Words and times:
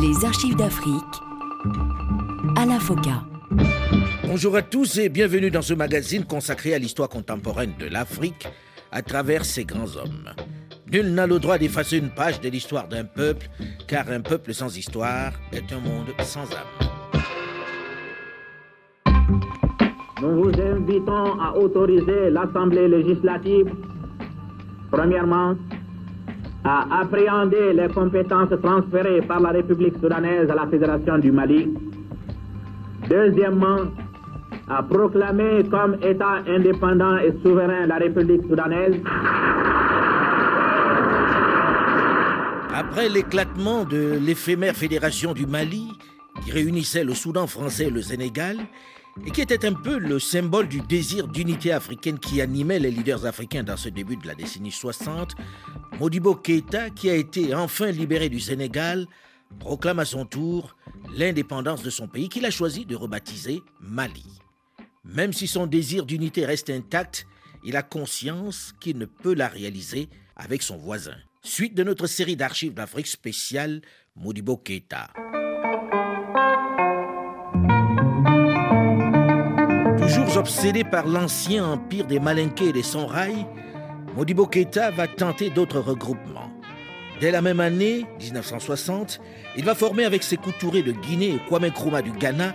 Les 0.00 0.24
archives 0.24 0.56
d'Afrique. 0.56 0.94
Alain 2.56 2.78
Foka. 2.80 3.22
Bonjour 4.26 4.56
à 4.56 4.62
tous 4.62 4.98
et 4.98 5.08
bienvenue 5.08 5.50
dans 5.50 5.62
ce 5.62 5.74
magazine 5.74 6.24
consacré 6.24 6.74
à 6.74 6.78
l'histoire 6.78 7.08
contemporaine 7.08 7.74
de 7.78 7.86
l'Afrique 7.86 8.48
à 8.90 9.02
travers 9.02 9.44
ses 9.44 9.64
grands 9.64 9.96
hommes. 9.96 10.30
Nul 10.92 11.14
n'a 11.14 11.26
le 11.26 11.38
droit 11.38 11.58
d'effacer 11.58 11.98
une 11.98 12.10
page 12.10 12.40
de 12.40 12.48
l'histoire 12.48 12.86
d'un 12.88 13.04
peuple, 13.04 13.48
car 13.88 14.10
un 14.10 14.20
peuple 14.20 14.52
sans 14.52 14.76
histoire 14.76 15.32
est 15.52 15.72
un 15.72 15.80
monde 15.80 16.08
sans 16.20 16.44
âme. 16.52 16.92
Nous 20.20 20.42
vous 20.42 20.60
invitons 20.60 21.40
à 21.40 21.56
autoriser 21.56 22.30
l'Assemblée 22.30 22.88
législative, 22.88 23.72
premièrement, 24.90 25.56
à 26.64 27.00
appréhender 27.00 27.72
les 27.72 27.88
compétences 27.88 28.50
transférées 28.62 29.22
par 29.22 29.40
la 29.40 29.50
République 29.50 29.94
soudanaise 30.00 30.48
à 30.50 30.54
la 30.54 30.66
Fédération 30.66 31.18
du 31.18 31.32
Mali. 31.32 31.68
Deuxièmement, 33.08 33.78
à 34.68 34.82
proclamer 34.82 35.64
comme 35.70 35.96
État 36.02 36.42
indépendant 36.46 37.16
et 37.18 37.32
souverain 37.42 37.86
la 37.86 37.96
République 37.96 38.42
soudanaise. 38.48 39.00
Après 42.74 43.08
l'éclatement 43.08 43.84
de 43.84 44.18
l'éphémère 44.24 44.74
Fédération 44.74 45.32
du 45.32 45.46
Mali, 45.46 45.88
qui 46.44 46.52
réunissait 46.52 47.04
le 47.04 47.14
Soudan 47.14 47.46
français 47.46 47.86
et 47.86 47.90
le 47.90 48.02
Sénégal, 48.02 48.56
et 49.26 49.30
qui 49.30 49.40
était 49.40 49.64
un 49.66 49.74
peu 49.74 49.98
le 49.98 50.18
symbole 50.18 50.68
du 50.68 50.80
désir 50.80 51.28
d'unité 51.28 51.72
africaine 51.72 52.18
qui 52.18 52.40
animait 52.40 52.78
les 52.78 52.90
leaders 52.90 53.26
africains 53.26 53.62
dans 53.62 53.76
ce 53.76 53.88
début 53.88 54.16
de 54.16 54.26
la 54.26 54.34
décennie 54.34 54.72
60, 54.72 55.34
Modibo 55.98 56.34
Keïta, 56.34 56.90
qui 56.90 57.10
a 57.10 57.14
été 57.14 57.54
enfin 57.54 57.90
libéré 57.90 58.28
du 58.28 58.40
Sénégal, 58.40 59.06
proclame 59.58 59.98
à 59.98 60.04
son 60.04 60.24
tour 60.24 60.76
l'indépendance 61.14 61.82
de 61.82 61.90
son 61.90 62.08
pays 62.08 62.28
qu'il 62.28 62.46
a 62.46 62.50
choisi 62.50 62.86
de 62.86 62.96
rebaptiser 62.96 63.62
Mali. 63.80 64.24
Même 65.04 65.32
si 65.32 65.46
son 65.46 65.66
désir 65.66 66.06
d'unité 66.06 66.46
reste 66.46 66.70
intact, 66.70 67.26
il 67.64 67.76
a 67.76 67.82
conscience 67.82 68.72
qu'il 68.80 68.98
ne 68.98 69.04
peut 69.06 69.34
la 69.34 69.48
réaliser 69.48 70.08
avec 70.36 70.62
son 70.62 70.76
voisin. 70.76 71.16
Suite 71.42 71.74
de 71.74 71.82
notre 71.82 72.06
série 72.06 72.36
d'archives 72.36 72.74
d'Afrique 72.74 73.08
spéciale, 73.08 73.82
Modibo 74.16 74.56
Keïta. 74.56 75.10
Obsédé 80.34 80.82
par 80.82 81.06
l'ancien 81.06 81.64
empire 81.64 82.06
des 82.06 82.18
Malinqués 82.18 82.68
et 82.68 82.72
des 82.72 82.82
Sonrai, 82.82 83.32
Modibo 84.16 84.46
Keïta 84.46 84.90
va 84.90 85.06
tenter 85.06 85.50
d'autres 85.50 85.78
regroupements. 85.78 86.50
Dès 87.20 87.30
la 87.30 87.42
même 87.42 87.60
année, 87.60 88.06
1960, 88.18 89.20
il 89.56 89.64
va 89.64 89.74
former 89.74 90.04
avec 90.04 90.22
ses 90.22 90.38
couturés 90.38 90.82
de 90.82 90.92
Guinée 90.92 91.34
et 91.34 91.40
Kwame 91.48 91.66
Nkrumah 91.66 92.02
du 92.02 92.12
Ghana 92.12 92.54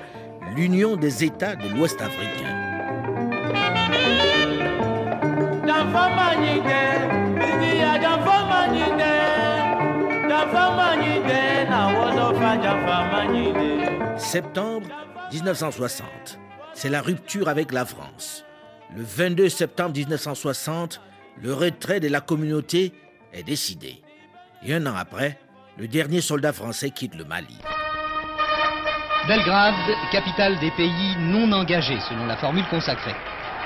l'Union 0.56 0.98
des 0.98 1.24
États 1.24 1.56
de 1.56 1.70
l'Ouest 1.70 2.02
africain. 2.02 2.68
Septembre 14.18 14.88
1960, 15.32 16.37
c'est 16.78 16.90
la 16.90 17.02
rupture 17.02 17.50
avec 17.50 17.72
la 17.72 17.86
France. 17.86 18.46
Le 18.96 19.02
22 19.02 19.50
septembre 19.50 19.96
1960, 19.96 21.02
le 21.42 21.52
retrait 21.52 22.00
de 22.00 22.08
la 22.08 22.22
communauté 22.22 22.94
est 23.34 23.42
décidé. 23.42 24.04
Et 24.64 24.76
un 24.76 24.86
an 24.86 24.94
après, 24.96 25.40
le 25.80 25.88
dernier 25.88 26.22
soldat 26.22 26.54
français 26.54 26.92
quitte 26.92 27.16
le 27.16 27.26
Mali. 27.26 27.58
Belgrade, 29.28 29.74
capitale 30.12 30.60
des 30.60 30.70
pays 30.78 31.16
non 31.18 31.52
engagés, 31.52 32.00
selon 32.08 32.28
la 32.28 32.38
formule 32.38 32.68
consacrée. 32.70 33.16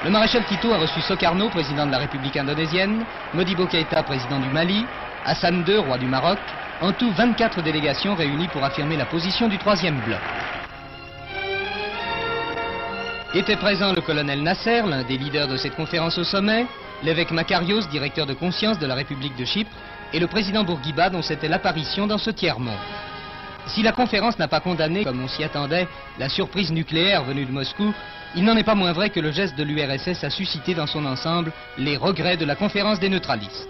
Le 0.06 0.10
maréchal 0.10 0.46
Tito 0.46 0.72
a 0.72 0.78
reçu 0.78 1.02
Sokarno, 1.02 1.50
président 1.50 1.86
de 1.86 1.92
la 1.92 1.98
République 1.98 2.38
indonésienne, 2.38 3.04
Modibo 3.34 3.68
Keïta, 3.68 4.04
président 4.04 4.40
du 4.40 4.50
Mali, 4.52 4.86
Hassan 5.26 5.66
II, 5.68 5.80
roi 5.80 5.98
du 5.98 6.08
Maroc, 6.08 6.40
en 6.80 6.94
tout 6.94 7.12
24 7.12 7.62
délégations 7.62 8.16
réunies 8.16 8.48
pour 8.48 8.64
affirmer 8.64 8.96
la 8.96 9.06
position 9.06 9.50
du 9.50 9.58
troisième 9.58 10.00
bloc. 10.00 10.22
Était 13.34 13.56
présent 13.56 13.94
le 13.94 14.02
colonel 14.02 14.44
Nasser, 14.44 14.82
l'un 14.86 15.04
des 15.04 15.18
leaders 15.18 15.48
de 15.48 15.56
cette 15.56 15.78
conférence 15.78 16.18
au 16.18 16.26
sommet, 16.26 16.66
l'évêque 17.02 17.32
Makarios, 17.32 17.88
directeur 17.90 18.26
de 18.26 18.34
conscience 18.34 18.78
de 18.78 18.86
la 18.86 18.94
République 18.94 19.38
de 19.38 19.46
Chypre, 19.46 19.72
et 20.12 20.20
le 20.20 20.28
président 20.28 20.66
Bourguiba, 20.66 21.10
dont 21.10 21.22
c'était 21.22 21.48
l'apparition 21.48 22.08
dans 22.08 22.18
ce 22.18 22.30
tiers-monde. 22.30 22.76
Si 23.68 23.84
la 23.84 23.94
conférence 23.94 24.38
n'a 24.38 24.50
pas 24.50 24.60
condamné, 24.60 25.06
comme 25.06 25.24
on 25.24 25.30
s'y 25.30 25.46
attendait, 25.46 25.88
la 26.20 26.28
surprise 26.28 26.74
nucléaire 26.74 27.24
venue 27.24 27.46
de 27.46 27.54
Moscou, 27.54 27.94
il 28.36 28.44
n'en 28.44 28.58
est 28.58 28.66
pas 28.66 28.76
moins 28.76 28.92
vrai 28.92 29.12
que 29.12 29.22
le 29.22 29.32
geste 29.32 29.56
de 29.56 29.64
l'URSS 29.64 30.26
a 30.26 30.30
suscité 30.30 30.74
dans 30.74 30.88
son 30.88 31.06
ensemble 31.06 31.54
les 31.78 31.96
regrets 31.96 32.36
de 32.36 32.44
la 32.44 32.58
conférence 32.58 33.00
des 33.00 33.08
neutralistes. 33.08 33.70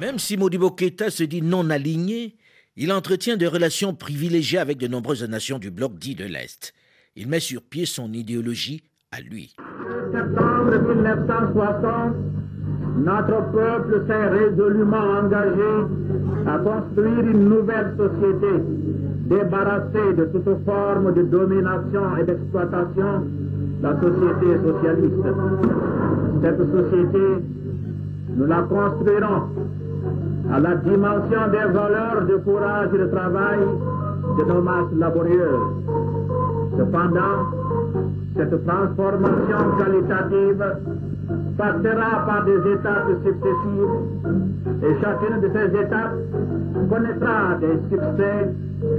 Même 0.00 0.18
si 0.18 0.38
Modibo 0.38 0.70
Keïta 0.70 1.10
se 1.10 1.24
dit 1.24 1.42
non 1.42 1.68
aligné, 1.68 2.34
il 2.76 2.92
entretient 2.92 3.36
des 3.36 3.46
relations 3.46 3.94
privilégiées 3.94 4.58
avec 4.58 4.78
de 4.78 4.88
nombreuses 4.88 5.28
nations 5.28 5.58
du 5.58 5.70
bloc 5.70 5.98
dit 5.98 6.14
de 6.14 6.24
l'Est. 6.24 6.72
Il 7.16 7.28
met 7.28 7.40
sur 7.40 7.62
pied 7.62 7.84
son 7.84 8.12
idéologie 8.12 8.82
à 9.10 9.20
lui. 9.20 9.54
septembre 10.10 10.94
1960, 10.94 12.14
notre 13.04 13.52
peuple 13.52 14.04
s'est 14.06 14.28
résolument 14.28 15.20
engagé 15.20 15.86
à 16.46 16.58
construire 16.58 17.20
une 17.20 17.48
nouvelle 17.48 17.94
société 17.96 18.62
débarrassée 19.28 20.14
de 20.16 20.24
toute 20.24 20.64
forme 20.64 21.12
de 21.14 21.22
domination 21.22 22.16
et 22.16 22.24
d'exploitation, 22.24 23.26
la 23.82 24.00
société 24.00 24.46
socialiste. 24.64 25.14
Cette 26.42 26.58
société, 26.58 27.44
nous 28.36 28.46
la 28.46 28.62
construirons 28.62 29.48
à 30.52 30.60
la 30.60 30.74
dimension 30.76 31.48
des 31.50 31.72
valeurs 31.72 32.26
de 32.26 32.36
courage 32.36 32.90
et 32.94 32.98
de 32.98 33.06
travail 33.06 33.60
de 34.38 34.44
nos 34.44 34.60
masses 34.60 34.92
laborieuses. 34.98 35.84
Cependant, 36.76 37.46
cette 38.36 38.66
transformation 38.66 39.58
qualitative 39.78 40.64
passera 41.56 42.26
par 42.26 42.44
des 42.44 42.58
étapes 42.70 43.08
successives 43.24 43.96
et 44.82 45.00
chacune 45.00 45.40
de 45.40 45.50
ces 45.54 45.80
étapes 45.80 46.16
connaîtra 46.90 47.54
des 47.54 47.78
succès, 47.90 48.50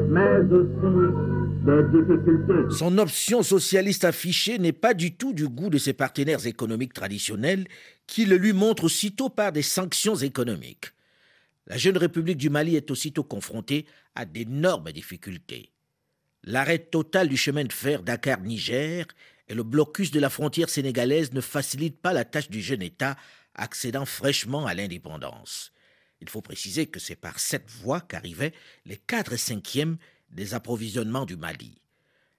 mais 0.09 0.39
aussi 0.49 1.13
des 1.65 1.83
difficultés. 1.83 2.75
Son 2.75 2.97
option 2.97 3.43
socialiste 3.43 4.05
affichée 4.05 4.57
n'est 4.57 4.71
pas 4.71 4.95
du 4.95 5.15
tout 5.15 5.33
du 5.33 5.47
goût 5.47 5.69
de 5.69 5.77
ses 5.77 5.93
partenaires 5.93 6.47
économiques 6.47 6.93
traditionnels 6.93 7.65
qui 8.07 8.25
le 8.25 8.37
lui 8.37 8.53
montrent 8.53 8.85
aussitôt 8.85 9.29
par 9.29 9.51
des 9.51 9.61
sanctions 9.61 10.15
économiques. 10.15 10.93
La 11.65 11.77
jeune 11.77 11.97
République 11.97 12.37
du 12.37 12.49
Mali 12.49 12.75
est 12.75 12.91
aussitôt 12.91 13.23
confrontée 13.23 13.85
à 14.15 14.25
d'énormes 14.25 14.91
difficultés. 14.91 15.71
L'arrêt 16.43 16.79
total 16.79 17.29
du 17.29 17.37
chemin 17.37 17.63
de 17.63 17.71
fer 17.71 18.03
Dakar-Niger 18.03 19.05
et 19.47 19.53
le 19.53 19.63
blocus 19.63 20.11
de 20.11 20.19
la 20.19 20.29
frontière 20.29 20.69
sénégalaise 20.69 21.31
ne 21.31 21.41
facilitent 21.41 22.01
pas 22.01 22.11
la 22.11 22.25
tâche 22.25 22.49
du 22.49 22.61
jeune 22.61 22.81
État 22.81 23.15
accédant 23.55 24.05
fraîchement 24.05 24.65
à 24.65 24.73
l'indépendance. 24.73 25.71
Il 26.19 26.29
faut 26.29 26.41
préciser 26.41 26.87
que 26.87 26.99
c'est 26.99 27.15
par 27.15 27.39
cette 27.39 27.69
voie 27.69 28.01
qu'arrivaient 28.01 28.53
les 28.85 28.97
4 28.97 29.37
cinquièmes 29.37 29.97
des 30.29 30.53
approvisionnements 30.53 31.25
du 31.25 31.37
Mali. 31.37 31.82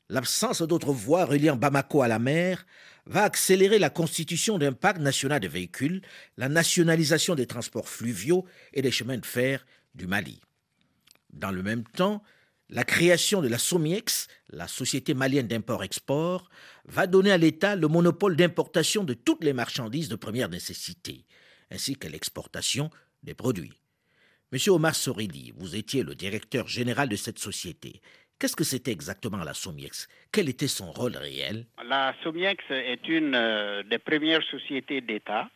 L'absence 0.08 0.62
d'autres 0.62 0.92
voies 0.92 1.24
reliant 1.24 1.56
Bamako 1.56 2.02
à 2.02 2.08
la 2.08 2.18
mer 2.18 2.66
va 3.06 3.24
accélérer 3.24 3.78
la 3.78 3.90
constitution 3.90 4.58
d'un 4.58 4.72
parc 4.72 4.98
national 4.98 5.40
de 5.40 5.48
véhicules, 5.48 6.02
la 6.36 6.48
nationalisation 6.48 7.34
des 7.34 7.46
transports 7.46 7.88
fluviaux 7.88 8.44
et 8.72 8.82
des 8.82 8.90
chemins 8.90 9.18
de 9.18 9.26
fer 9.26 9.64
du 9.94 10.06
Mali. 10.06 10.40
Dans 11.32 11.50
le 11.50 11.62
même 11.62 11.84
temps, 11.84 12.22
la 12.70 12.84
création 12.84 13.42
de 13.42 13.48
la 13.48 13.58
SOMIEX, 13.58 14.28
la 14.50 14.68
Société 14.68 15.14
malienne 15.14 15.48
d'import-export, 15.48 16.48
va 16.86 17.06
donner 17.06 17.30
à 17.30 17.38
l'État 17.38 17.76
le 17.76 17.88
monopole 17.88 18.36
d'importation 18.36 19.04
de 19.04 19.14
toutes 19.14 19.44
les 19.44 19.52
marchandises 19.52 20.08
de 20.08 20.16
première 20.16 20.48
nécessité, 20.48 21.24
ainsi 21.70 21.96
que 21.96 22.08
l'exportation 22.08 22.90
des 23.22 23.34
produits. 23.34 23.80
Monsieur 24.52 24.72
Omar 24.72 24.94
Soridi, 24.94 25.52
vous 25.56 25.74
étiez 25.74 26.02
le 26.02 26.14
directeur 26.14 26.68
général 26.68 27.08
de 27.08 27.16
cette 27.16 27.38
société. 27.38 28.00
Qu'est-ce 28.44 28.56
que 28.56 28.64
c'était 28.64 28.92
exactement 28.92 29.38
la 29.42 29.54
SOMIEX? 29.54 30.06
Quel 30.30 30.50
était 30.50 30.68
son 30.68 30.92
rôle 30.92 31.16
réel? 31.16 31.64
La 31.82 32.14
SOMIEX 32.22 32.62
est 32.68 33.08
une 33.08 33.34
euh, 33.34 33.82
des 33.84 33.96
premières 33.96 34.42
sociétés 34.42 35.00
d'État 35.00 35.48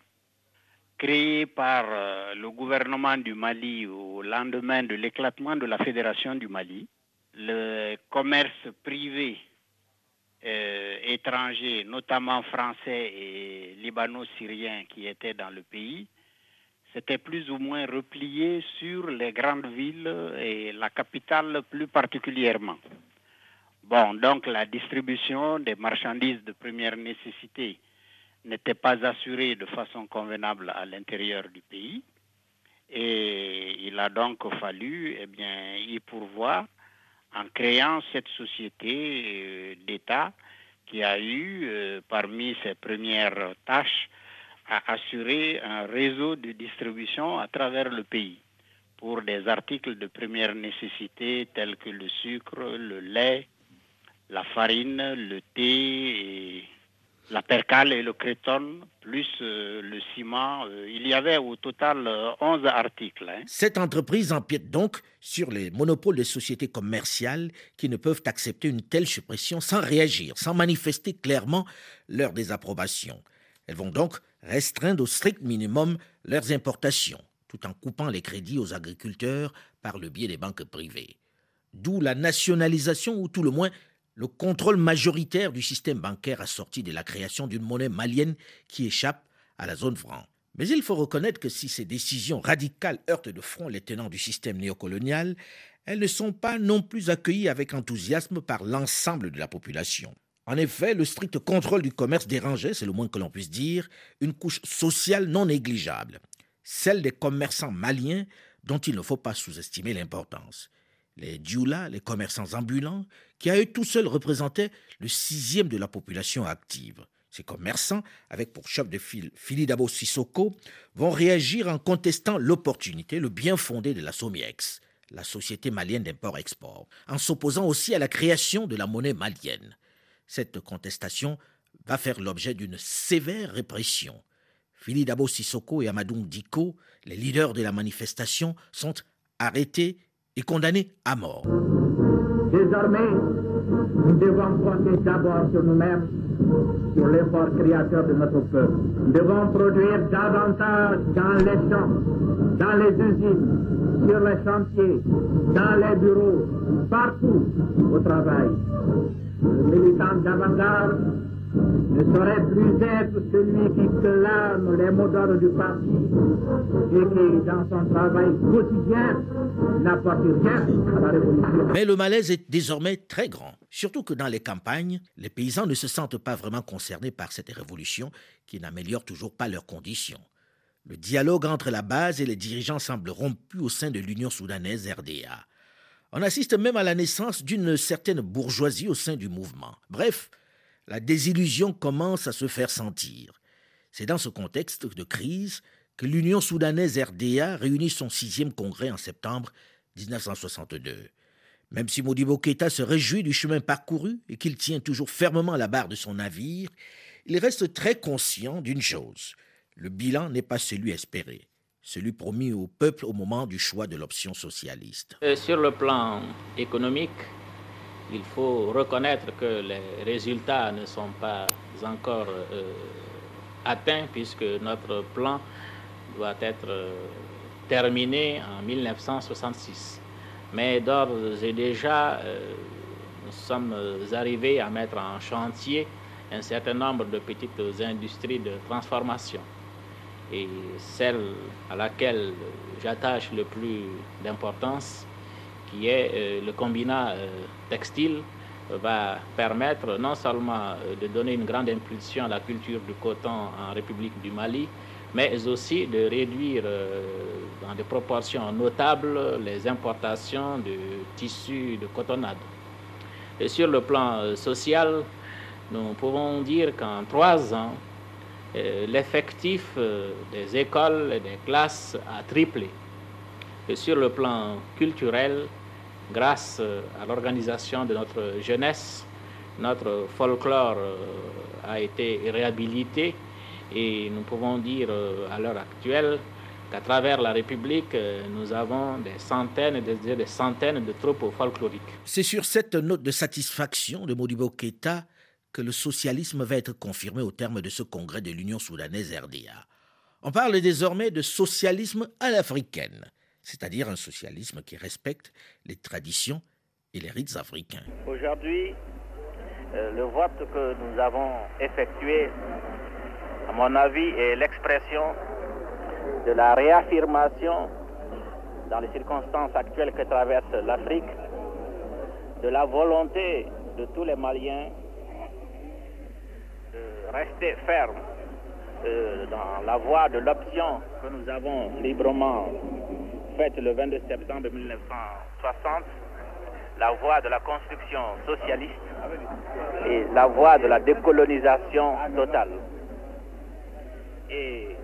créée 0.96 1.44
par 1.44 1.84
euh, 1.86 2.34
le 2.34 2.50
gouvernement 2.50 3.18
du 3.18 3.34
Mali 3.34 3.84
au 3.84 4.22
lendemain 4.22 4.84
de 4.84 4.94
l'éclatement 4.94 5.54
de 5.54 5.66
la 5.66 5.76
Fédération 5.76 6.34
du 6.34 6.48
Mali. 6.48 6.88
Le 7.34 7.96
commerce 8.08 8.68
privé 8.82 9.36
euh, 10.46 10.96
étranger, 11.04 11.84
notamment 11.84 12.42
français 12.44 13.12
et 13.14 13.76
libano-syrien 13.82 14.84
qui 14.88 15.06
étaient 15.06 15.34
dans 15.34 15.50
le 15.50 15.62
pays, 15.62 16.06
s'était 16.98 17.18
plus 17.18 17.48
ou 17.48 17.58
moins 17.58 17.86
replié 17.86 18.64
sur 18.80 19.08
les 19.08 19.32
grandes 19.32 19.66
villes 19.66 20.12
et 20.40 20.72
la 20.72 20.90
capitale 20.90 21.62
plus 21.70 21.86
particulièrement. 21.86 22.78
Bon, 23.84 24.14
donc 24.14 24.46
la 24.48 24.66
distribution 24.66 25.60
des 25.60 25.76
marchandises 25.76 26.42
de 26.44 26.50
première 26.50 26.96
nécessité 26.96 27.78
n'était 28.44 28.74
pas 28.74 28.96
assurée 29.06 29.54
de 29.54 29.66
façon 29.66 30.08
convenable 30.08 30.72
à 30.74 30.84
l'intérieur 30.86 31.44
du 31.54 31.60
pays. 31.60 32.02
Et 32.90 33.86
il 33.86 33.96
a 34.00 34.08
donc 34.08 34.38
fallu 34.58 35.16
eh 35.20 35.26
bien, 35.26 35.76
y 35.76 36.00
pourvoir 36.00 36.66
en 37.36 37.44
créant 37.54 38.00
cette 38.12 38.28
société 38.36 38.92
euh, 38.92 39.74
d'État 39.86 40.32
qui 40.86 41.04
a 41.04 41.16
eu, 41.20 41.68
euh, 41.68 42.00
parmi 42.08 42.56
ses 42.64 42.74
premières 42.74 43.52
tâches, 43.64 44.08
à 44.68 44.92
assurer 44.92 45.60
un 45.60 45.86
réseau 45.86 46.36
de 46.36 46.52
distribution 46.52 47.38
à 47.38 47.48
travers 47.48 47.88
le 47.88 48.04
pays 48.04 48.38
pour 48.98 49.22
des 49.22 49.46
articles 49.48 49.96
de 49.96 50.06
première 50.06 50.54
nécessité 50.54 51.48
tels 51.54 51.76
que 51.76 51.90
le 51.90 52.08
sucre, 52.22 52.60
le 52.60 53.00
lait, 53.00 53.48
la 54.28 54.44
farine, 54.44 55.14
le 55.14 55.40
thé, 55.54 56.64
la 57.30 57.42
percale 57.42 57.92
et 57.92 58.02
le 58.02 58.12
créton, 58.12 58.80
plus 59.00 59.26
euh, 59.40 59.82
le 59.82 60.00
ciment. 60.14 60.64
Euh, 60.66 60.90
il 60.90 61.06
y 61.06 61.14
avait 61.14 61.36
au 61.36 61.56
total 61.56 62.08
11 62.40 62.64
euh, 62.64 62.68
articles. 62.68 63.28
Hein. 63.28 63.42
Cette 63.46 63.78
entreprise 63.78 64.32
empiète 64.32 64.70
donc 64.70 65.00
sur 65.20 65.50
les 65.50 65.70
monopoles 65.70 66.16
des 66.16 66.24
sociétés 66.24 66.68
commerciales 66.68 67.50
qui 67.76 67.88
ne 67.88 67.96
peuvent 67.96 68.22
accepter 68.26 68.68
une 68.68 68.82
telle 68.82 69.06
suppression 69.06 69.60
sans 69.60 69.80
réagir, 69.80 70.34
sans 70.36 70.54
manifester 70.54 71.12
clairement 71.12 71.66
leur 72.08 72.32
désapprobation. 72.32 73.22
Elles 73.66 73.76
vont 73.76 73.90
donc 73.90 74.18
restreindre 74.42 75.02
au 75.02 75.06
strict 75.06 75.42
minimum 75.42 75.98
leurs 76.24 76.52
importations, 76.52 77.22
tout 77.48 77.66
en 77.66 77.72
coupant 77.72 78.08
les 78.08 78.22
crédits 78.22 78.58
aux 78.58 78.74
agriculteurs 78.74 79.52
par 79.82 79.98
le 79.98 80.08
biais 80.08 80.28
des 80.28 80.36
banques 80.36 80.64
privées. 80.64 81.16
D'où 81.74 82.00
la 82.00 82.14
nationalisation 82.14 83.20
ou 83.20 83.28
tout 83.28 83.42
le 83.42 83.50
moins 83.50 83.70
le 84.14 84.26
contrôle 84.26 84.76
majoritaire 84.76 85.52
du 85.52 85.62
système 85.62 86.00
bancaire 86.00 86.40
assorti 86.40 86.82
de 86.82 86.90
la 86.90 87.04
création 87.04 87.46
d'une 87.46 87.62
monnaie 87.62 87.88
malienne 87.88 88.34
qui 88.66 88.86
échappe 88.86 89.24
à 89.58 89.66
la 89.66 89.76
zone 89.76 89.96
franc. 89.96 90.26
Mais 90.56 90.68
il 90.68 90.82
faut 90.82 90.96
reconnaître 90.96 91.38
que 91.38 91.48
si 91.48 91.68
ces 91.68 91.84
décisions 91.84 92.40
radicales 92.40 92.98
heurtent 93.08 93.28
de 93.28 93.40
front 93.40 93.68
les 93.68 93.80
tenants 93.80 94.08
du 94.08 94.18
système 94.18 94.58
néocolonial, 94.58 95.36
elles 95.84 96.00
ne 96.00 96.06
sont 96.08 96.32
pas 96.32 96.58
non 96.58 96.82
plus 96.82 97.10
accueillies 97.10 97.48
avec 97.48 97.74
enthousiasme 97.74 98.40
par 98.40 98.64
l'ensemble 98.64 99.30
de 99.30 99.38
la 99.38 99.46
population. 99.46 100.12
En 100.48 100.56
effet, 100.56 100.94
le 100.94 101.04
strict 101.04 101.38
contrôle 101.38 101.82
du 101.82 101.92
commerce 101.92 102.26
dérangeait, 102.26 102.72
c'est 102.72 102.86
le 102.86 102.92
moins 102.92 103.08
que 103.08 103.18
l'on 103.18 103.28
puisse 103.28 103.50
dire, 103.50 103.90
une 104.22 104.32
couche 104.32 104.62
sociale 104.64 105.26
non 105.26 105.44
négligeable, 105.44 106.20
celle 106.64 107.02
des 107.02 107.10
commerçants 107.10 107.70
maliens 107.70 108.24
dont 108.64 108.78
il 108.78 108.96
ne 108.96 109.02
faut 109.02 109.18
pas 109.18 109.34
sous-estimer 109.34 109.92
l'importance 109.92 110.70
les 111.18 111.38
dioula, 111.38 111.88
les 111.88 112.00
commerçants 112.00 112.54
ambulants, 112.54 113.04
qui 113.38 113.50
à 113.50 113.58
eux 113.58 113.66
tout 113.66 113.84
seuls 113.84 114.06
représentaient 114.06 114.70
le 115.00 115.08
sixième 115.08 115.68
de 115.68 115.76
la 115.76 115.88
population 115.88 116.46
active. 116.46 117.04
Ces 117.30 117.42
commerçants, 117.42 118.02
avec 118.30 118.52
pour 118.52 118.68
chef 118.68 118.88
de 118.88 118.98
file 118.98 119.30
Philidabo 119.34 119.86
Sissoko, 119.86 120.56
vont 120.94 121.10
réagir 121.10 121.68
en 121.68 121.78
contestant 121.78 122.38
l'opportunité, 122.38 123.20
le 123.20 123.28
bien 123.28 123.56
fondé 123.56 123.94
de 123.94 124.00
la 124.00 124.12
SOMIEX, 124.12 124.80
la 125.10 125.24
Société 125.24 125.70
malienne 125.70 126.02
d'import-export, 126.02 126.88
en 127.06 127.18
s'opposant 127.18 127.66
aussi 127.66 127.94
à 127.94 127.98
la 127.98 128.08
création 128.08 128.66
de 128.66 128.76
la 128.76 128.86
monnaie 128.86 129.12
malienne. 129.12 129.76
Cette 130.28 130.60
contestation 130.60 131.38
va 131.86 131.96
faire 131.96 132.20
l'objet 132.20 132.52
d'une 132.52 132.76
sévère 132.76 133.50
répression. 133.50 134.14
Philidabo 134.74 135.26
Sissoko 135.26 135.80
et 135.82 135.88
Amadou 135.88 136.26
Diko, 136.26 136.76
les 137.06 137.16
leaders 137.16 137.54
de 137.54 137.62
la 137.62 137.72
manifestation, 137.72 138.54
sont 138.70 138.92
arrêtés 139.38 139.98
et 140.36 140.42
condamné 140.42 140.92
à 141.06 141.16
mort. 141.16 141.46
Désormais, 142.52 143.10
nous 144.06 144.18
devons 144.18 144.58
compter 144.58 145.02
d'abord 145.02 145.50
sur 145.50 145.62
nous-mêmes, 145.62 146.08
sur 146.94 147.08
l'effort 147.08 147.48
créateur 147.58 148.06
de 148.06 148.12
notre 148.12 148.40
peuple. 148.50 148.72
Nous 149.06 149.12
devons 149.12 149.48
produire 149.52 150.08
davantage 150.10 150.98
dans 151.16 151.32
les 151.38 151.70
champs, 151.70 151.88
dans 152.58 152.76
les 152.76 152.94
usines, 152.94 154.06
sur 154.06 154.20
les 154.20 154.44
chantiers, 154.44 155.00
dans 155.54 155.76
les 155.76 155.96
bureaux, 155.96 156.46
partout 156.90 157.46
au 157.92 157.98
travail. 158.00 158.48
Le 159.42 159.80
militant 159.80 160.16
davantage 160.16 160.94
ne 161.54 162.14
saurait 162.14 162.44
plus 162.46 162.82
être 162.84 163.22
celui 163.32 163.74
qui 163.74 164.00
clame 164.00 164.76
les 164.76 164.90
mots 164.90 165.08
du 165.08 165.48
parti 165.50 165.88
et 166.92 167.04
qui, 167.14 167.46
dans 167.46 167.68
son 167.68 167.88
travail 167.90 168.28
quotidien, 168.40 169.24
n'apporte 169.82 170.24
rien 170.42 170.66
à 170.96 171.00
la 171.00 171.10
révolution. 171.10 171.68
Mais 171.72 171.84
le 171.84 171.96
malaise 171.96 172.30
est 172.30 172.50
désormais 172.50 172.96
très 172.96 173.28
grand, 173.28 173.54
surtout 173.70 174.02
que 174.02 174.14
dans 174.14 174.28
les 174.28 174.40
campagnes, 174.40 175.00
les 175.16 175.30
paysans 175.30 175.66
ne 175.66 175.74
se 175.74 175.88
sentent 175.88 176.18
pas 176.18 176.34
vraiment 176.34 176.62
concernés 176.62 177.10
par 177.10 177.32
cette 177.32 177.52
révolution 177.52 178.10
qui 178.46 178.60
n'améliore 178.60 179.04
toujours 179.04 179.34
pas 179.34 179.48
leurs 179.48 179.66
conditions. 179.66 180.20
Le 180.86 180.96
dialogue 180.96 181.46
entre 181.46 181.70
la 181.70 181.82
base 181.82 182.20
et 182.20 182.26
les 182.26 182.36
dirigeants 182.36 182.78
semble 182.78 183.10
rompu 183.10 183.58
au 183.58 183.68
sein 183.68 183.90
de 183.90 184.00
l'Union 184.00 184.30
soudanaise 184.30 184.88
RDA. 184.88 185.46
On 186.12 186.22
assiste 186.22 186.54
même 186.54 186.76
à 186.76 186.82
la 186.82 186.94
naissance 186.94 187.44
d'une 187.44 187.76
certaine 187.76 188.20
bourgeoisie 188.20 188.88
au 188.88 188.94
sein 188.94 189.16
du 189.16 189.28
mouvement. 189.28 189.76
Bref, 189.90 190.30
la 190.86 191.00
désillusion 191.00 191.72
commence 191.74 192.26
à 192.26 192.32
se 192.32 192.48
faire 192.48 192.70
sentir. 192.70 193.42
C'est 193.92 194.06
dans 194.06 194.16
ce 194.16 194.30
contexte 194.30 194.86
de 194.86 195.04
crise 195.04 195.60
que 195.98 196.06
l'Union 196.06 196.40
soudanaise 196.40 196.98
RDA 196.98 197.56
réunit 197.56 197.90
son 197.90 198.08
sixième 198.08 198.52
congrès 198.52 198.90
en 198.90 198.96
septembre 198.96 199.52
1962. 199.96 201.10
Même 201.70 201.88
si 201.88 202.00
Modibo 202.00 202.38
Keita 202.38 202.70
se 202.70 202.82
réjouit 202.82 203.22
du 203.22 203.34
chemin 203.34 203.60
parcouru 203.60 204.20
et 204.28 204.38
qu'il 204.38 204.56
tient 204.56 204.80
toujours 204.80 205.10
fermement 205.10 205.56
la 205.56 205.68
barre 205.68 205.88
de 205.88 205.96
son 205.96 206.14
navire, 206.14 206.70
il 207.26 207.38
reste 207.38 207.74
très 207.74 207.96
conscient 207.96 208.62
d'une 208.62 208.80
chose. 208.80 209.34
Le 209.76 209.90
bilan 209.90 210.30
n'est 210.30 210.40
pas 210.40 210.58
celui 210.58 210.92
espéré, 210.92 211.47
celui 211.88 212.12
promis 212.12 212.52
au 212.52 212.66
peuple 212.66 213.06
au 213.06 213.14
moment 213.14 213.46
du 213.46 213.58
choix 213.58 213.86
de 213.86 213.96
l'option 213.96 214.34
socialiste. 214.34 215.16
Euh, 215.22 215.34
sur 215.34 215.56
le 215.56 215.70
plan 215.70 216.20
économique, 216.58 217.18
il 218.12 218.22
faut 218.34 218.66
reconnaître 218.72 219.34
que 219.40 219.62
les 219.62 220.04
résultats 220.04 220.70
ne 220.70 220.84
sont 220.84 221.08
pas 221.18 221.46
encore 221.82 222.26
euh, 222.28 222.72
atteints 223.64 224.06
puisque 224.12 224.44
notre 224.60 225.02
plan 225.14 225.40
doit 226.16 226.34
être 226.42 226.68
euh, 226.68 226.92
terminé 227.70 228.42
en 228.42 228.62
1966. 228.62 229.98
Mais 230.52 230.80
d'ores 230.80 231.42
et 231.42 231.52
déjà, 231.54 232.20
nous 233.26 233.32
sommes 233.32 233.74
arrivés 234.12 234.60
à 234.60 234.70
mettre 234.70 234.96
en 234.96 235.20
chantier 235.20 235.86
un 236.32 236.40
certain 236.40 236.72
nombre 236.72 237.04
de 237.04 237.18
petites 237.18 237.60
industries 237.82 238.38
de 238.38 238.52
transformation. 238.66 239.42
Et 240.32 240.46
celle 240.78 241.20
à 241.70 241.76
laquelle 241.76 242.32
j'attache 242.82 243.30
le 243.32 243.44
plus 243.44 243.84
d'importance, 244.22 245.06
qui 245.70 245.88
est 245.88 246.10
euh, 246.14 246.40
le 246.44 246.52
combinat 246.52 247.12
euh, 247.12 247.28
textile, 247.70 248.20
va 248.82 249.18
permettre 249.36 249.96
non 249.98 250.14
seulement 250.14 250.74
euh, 250.84 250.94
de 251.00 251.06
donner 251.06 251.32
une 251.32 251.46
grande 251.46 251.70
impulsion 251.70 252.26
à 252.26 252.28
la 252.28 252.40
culture 252.40 252.80
du 252.86 252.92
coton 252.94 253.30
en 253.30 253.72
République 253.74 254.20
du 254.22 254.30
Mali, 254.30 254.68
mais 255.14 255.46
aussi 255.48 255.86
de 255.86 256.06
réduire 256.10 256.64
dans 257.62 257.74
des 257.74 257.82
proportions 257.82 258.52
notables 258.52 259.38
les 259.42 259.66
importations 259.66 260.58
de 260.58 260.76
tissus 261.16 261.78
de 261.80 261.86
cotonnade. 261.86 262.36
Et 263.40 263.48
sur 263.48 263.68
le 263.68 263.80
plan 263.80 264.36
social, 264.36 265.02
nous 265.72 265.94
pouvons 265.94 266.42
dire 266.42 266.76
qu'en 266.76 267.04
trois 267.08 267.54
ans, 267.54 267.72
l'effectif 268.54 269.76
des 270.32 270.56
écoles 270.56 271.12
et 271.14 271.20
des 271.20 271.38
classes 271.44 271.96
a 272.08 272.22
triplé. 272.22 272.68
Sur 273.74 273.96
le 273.96 274.08
plan 274.08 274.56
culturel, 274.78 275.46
grâce 276.12 276.58
euh, 276.60 276.80
à 277.00 277.06
l'organisation 277.06 277.84
de 277.84 277.94
notre 277.94 278.34
jeunesse, 278.42 279.04
notre 279.58 280.06
folklore 280.16 280.76
euh, 280.78 280.96
a 281.64 281.80
été 281.80 282.30
réhabilité 282.30 283.14
et 283.74 284.10
nous 284.10 284.22
pouvons 284.22 284.58
dire 284.58 284.88
euh, 284.90 285.28
à 285.30 285.38
l'heure 285.38 285.58
actuelle 285.58 286.18
qu'à 286.70 286.80
travers 286.80 287.20
la 287.20 287.32
République, 287.32 287.96
nous 288.34 288.52
avons 288.52 288.98
des 288.98 289.18
centaines 289.18 289.76
et 289.76 289.80
des, 289.80 290.26
centaines 290.26 290.84
de 290.84 290.92
troupes 290.92 291.32
folkloriques. 291.34 291.80
C'est 292.04 292.22
sur 292.22 292.44
cette 292.44 292.74
note 292.74 293.02
de 293.02 293.10
satisfaction 293.10 294.04
de 294.04 294.12
Modibo 294.12 294.50
Keita 294.50 295.04
que 295.52 295.62
le 295.62 295.72
socialisme 295.72 296.44
va 296.44 296.56
être 296.56 296.72
confirmé 296.72 297.22
au 297.22 297.30
terme 297.30 297.60
de 297.60 297.70
ce 297.70 297.82
congrès 297.82 298.20
de 298.20 298.30
l'Union 298.30 298.58
soudanaise 298.58 299.14
RDA. 299.14 299.66
On 300.22 300.32
parle 300.32 300.60
désormais 300.60 301.10
de 301.10 301.22
socialisme 301.22 302.08
à 302.20 302.30
l'africaine 302.30 303.10
c'est-à-dire 303.48 303.88
un 303.88 303.96
socialisme 303.96 304.60
qui 304.62 304.76
respecte 304.76 305.32
les 305.64 305.76
traditions 305.76 306.42
et 306.92 307.00
les 307.00 307.10
rites 307.10 307.34
africains. 307.36 307.86
Aujourd'hui, 308.06 308.74
euh, 309.74 309.90
le 309.92 310.02
vote 310.02 310.38
que 310.52 310.74
nous 310.74 311.00
avons 311.00 311.30
effectué, 311.58 312.28
à 313.48 313.52
mon 313.52 313.74
avis, 313.74 314.10
est 314.18 314.36
l'expression 314.36 315.14
de 316.26 316.32
la 316.32 316.54
réaffirmation 316.54 317.70
dans 318.70 318.80
les 318.80 318.92
circonstances 318.92 319.54
actuelles 319.54 319.92
que 319.92 320.02
traverse 320.02 320.52
l'Afrique, 320.66 321.12
de 322.42 322.48
la 322.48 322.66
volonté 322.66 323.46
de 323.78 323.86
tous 323.94 324.04
les 324.04 324.16
Maliens 324.16 324.68
rester 327.12 327.56
fermes 327.66 327.96
euh, 328.84 329.26
dans 329.26 329.64
la 329.66 329.76
voie 329.78 330.08
de 330.08 330.18
l'option 330.18 330.80
que 331.02 331.08
nous 331.08 331.28
avons 331.28 331.70
librement 331.82 332.48
faite 333.36 333.56
le 333.56 333.72
22 333.72 334.00
septembre 334.08 334.48
1960, 334.52 335.84
la 336.78 336.92
voie 336.92 337.20
de 337.20 337.28
la 337.28 337.40
construction 337.40 338.00
socialiste 338.26 338.72
et 339.86 340.04
la 340.14 340.26
voie 340.26 340.58
de 340.58 340.66
la 340.66 340.80
décolonisation 340.80 341.96
totale. 342.14 342.50
Et 344.30 344.76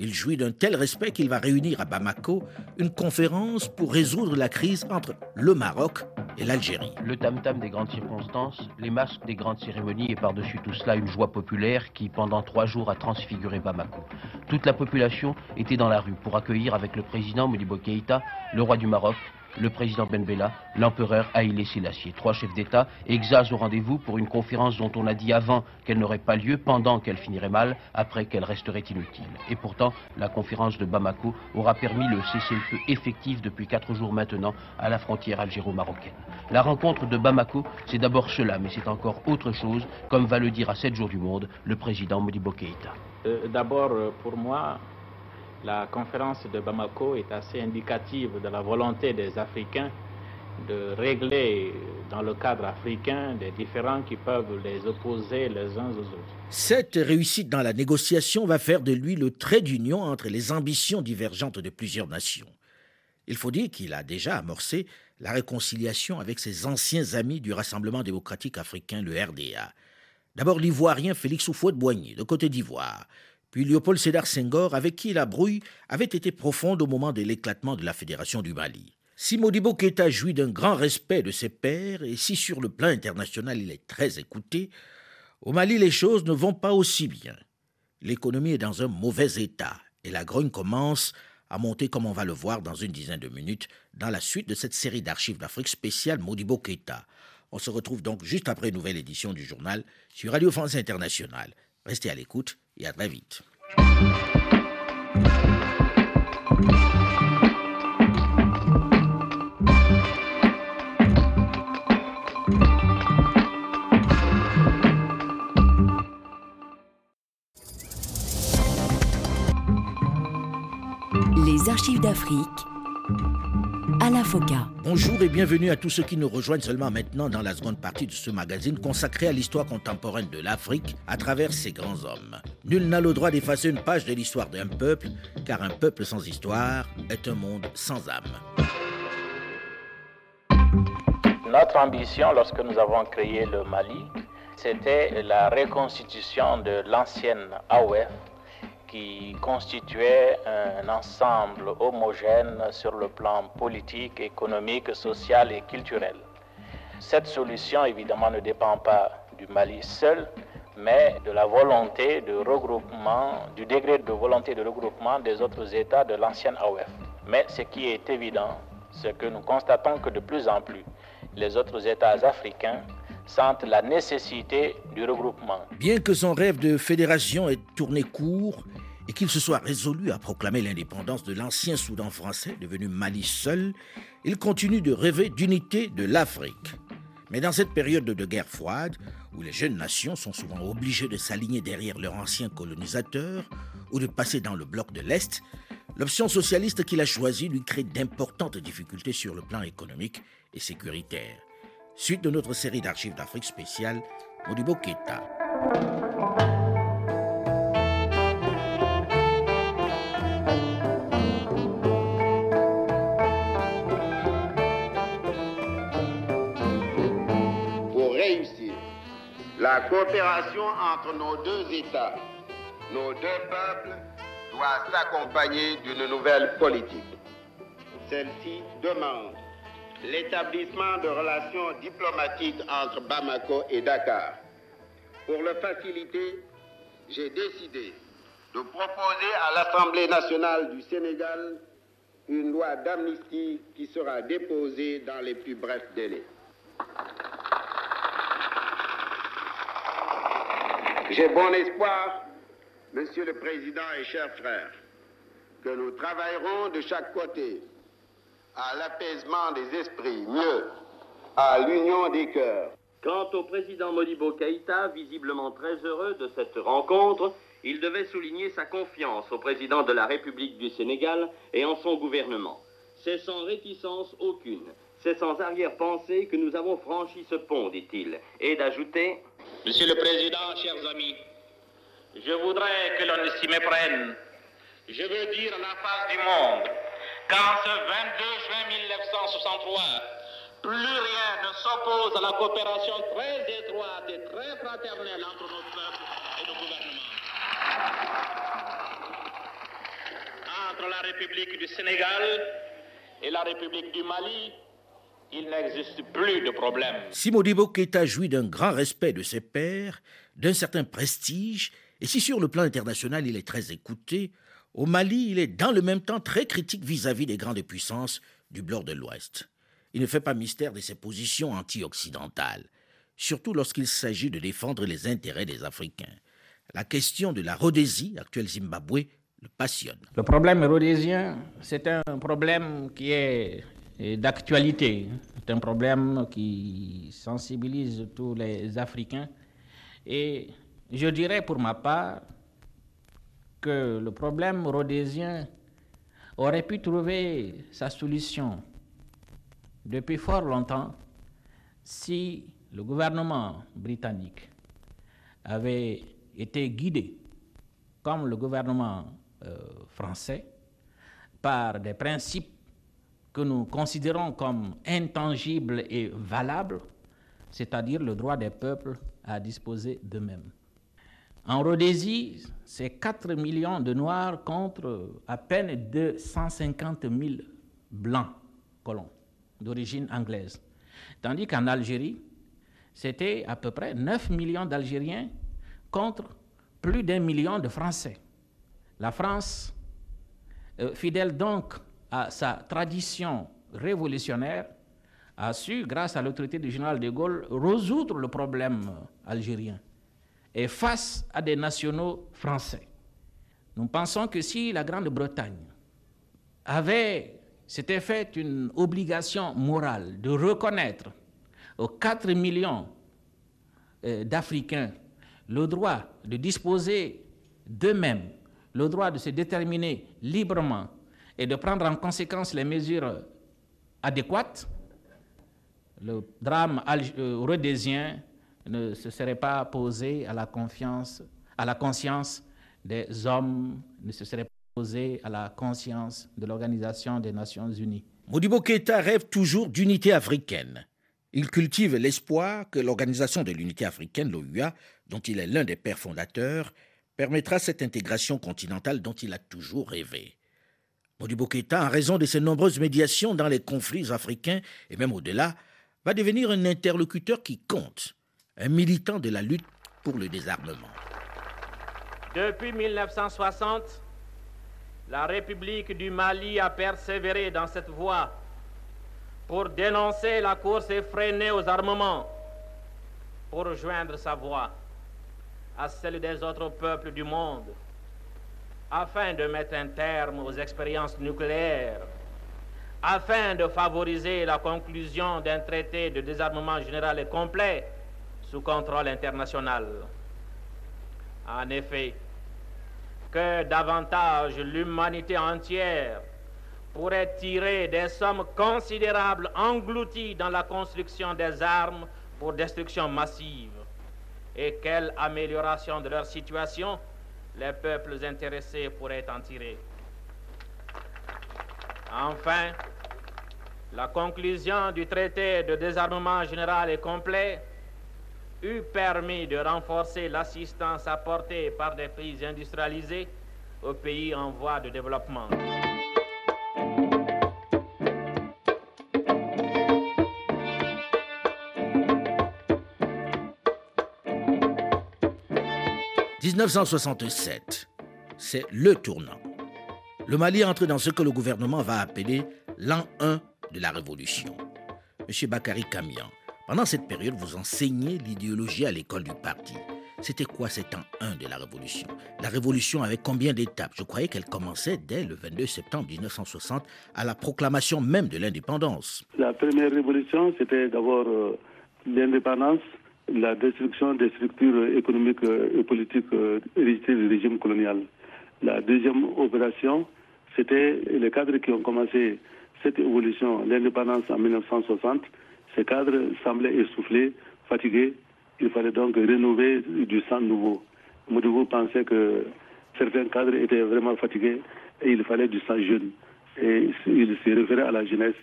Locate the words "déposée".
244.22-245.00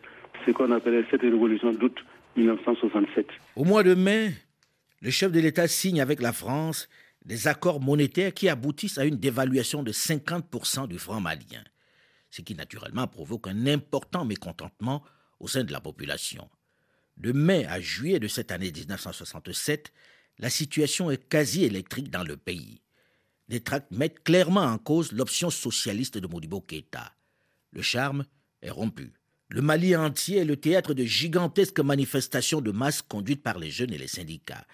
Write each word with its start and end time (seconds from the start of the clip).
ce 0.45 0.51
qu'on 0.51 0.71
appelait 0.71 1.03
cette 1.11 1.21
révolution 1.21 1.73
d'août 1.73 1.97
1967. 2.37 3.27
Au 3.57 3.65
mois 3.65 3.83
de 3.83 3.93
mai, 3.95 4.29
le 5.01 5.11
chef 5.11 5.31
de 5.31 5.39
l'État 5.39 5.67
signe 5.67 6.01
avec 6.01 6.21
la 6.21 6.33
France 6.33 6.87
des 7.25 7.47
accords 7.47 7.81
monétaires 7.81 8.33
qui 8.33 8.49
aboutissent 8.49 8.97
à 8.97 9.05
une 9.05 9.17
dévaluation 9.17 9.83
de 9.83 9.91
50% 9.91 10.87
du 10.87 10.99
franc 10.99 11.19
malien, 11.19 11.63
ce 12.29 12.41
qui 12.41 12.55
naturellement 12.55 13.07
provoque 13.07 13.47
un 13.47 13.67
important 13.67 14.25
mécontentement 14.25 15.03
au 15.39 15.47
sein 15.47 15.63
de 15.63 15.71
la 15.71 15.81
population. 15.81 16.49
De 17.17 17.31
mai 17.31 17.65
à 17.65 17.79
juillet 17.79 18.19
de 18.19 18.27
cette 18.27 18.51
année 18.51 18.71
1967, 18.71 19.91
la 20.37 20.49
situation 20.49 21.09
est 21.11 21.27
quasi 21.29 21.63
électrique 21.63 22.11
dans 22.11 22.23
le 22.23 22.37
pays. 22.37 22.81
Les 23.47 23.61
tracts 23.61 23.91
mettent 23.91 24.23
clairement 24.23 24.63
en 24.63 24.77
cause 24.77 25.11
l'option 25.11 25.49
socialiste 25.49 26.17
de 26.17 26.27
Modibo 26.27 26.61
Keïta. 26.61 27.13
Le 27.71 27.81
charme 27.81 28.25
est 28.61 28.71
rompu. 28.71 29.13
Le 29.55 29.61
Mali 29.61 29.95
entier 29.95 30.39
est 30.39 30.43
le 30.43 30.57
théâtre 30.57 30.93
de 30.93 31.03
gigantesques 31.03 31.79
manifestations 31.79 32.59
de 32.59 32.71
masse 32.73 33.01
conduites 33.01 33.41
par 33.41 33.57
les 33.57 33.69
jeunes 33.69 33.93
et 33.93 33.97
les 33.97 34.09
syndicats. 34.09 34.65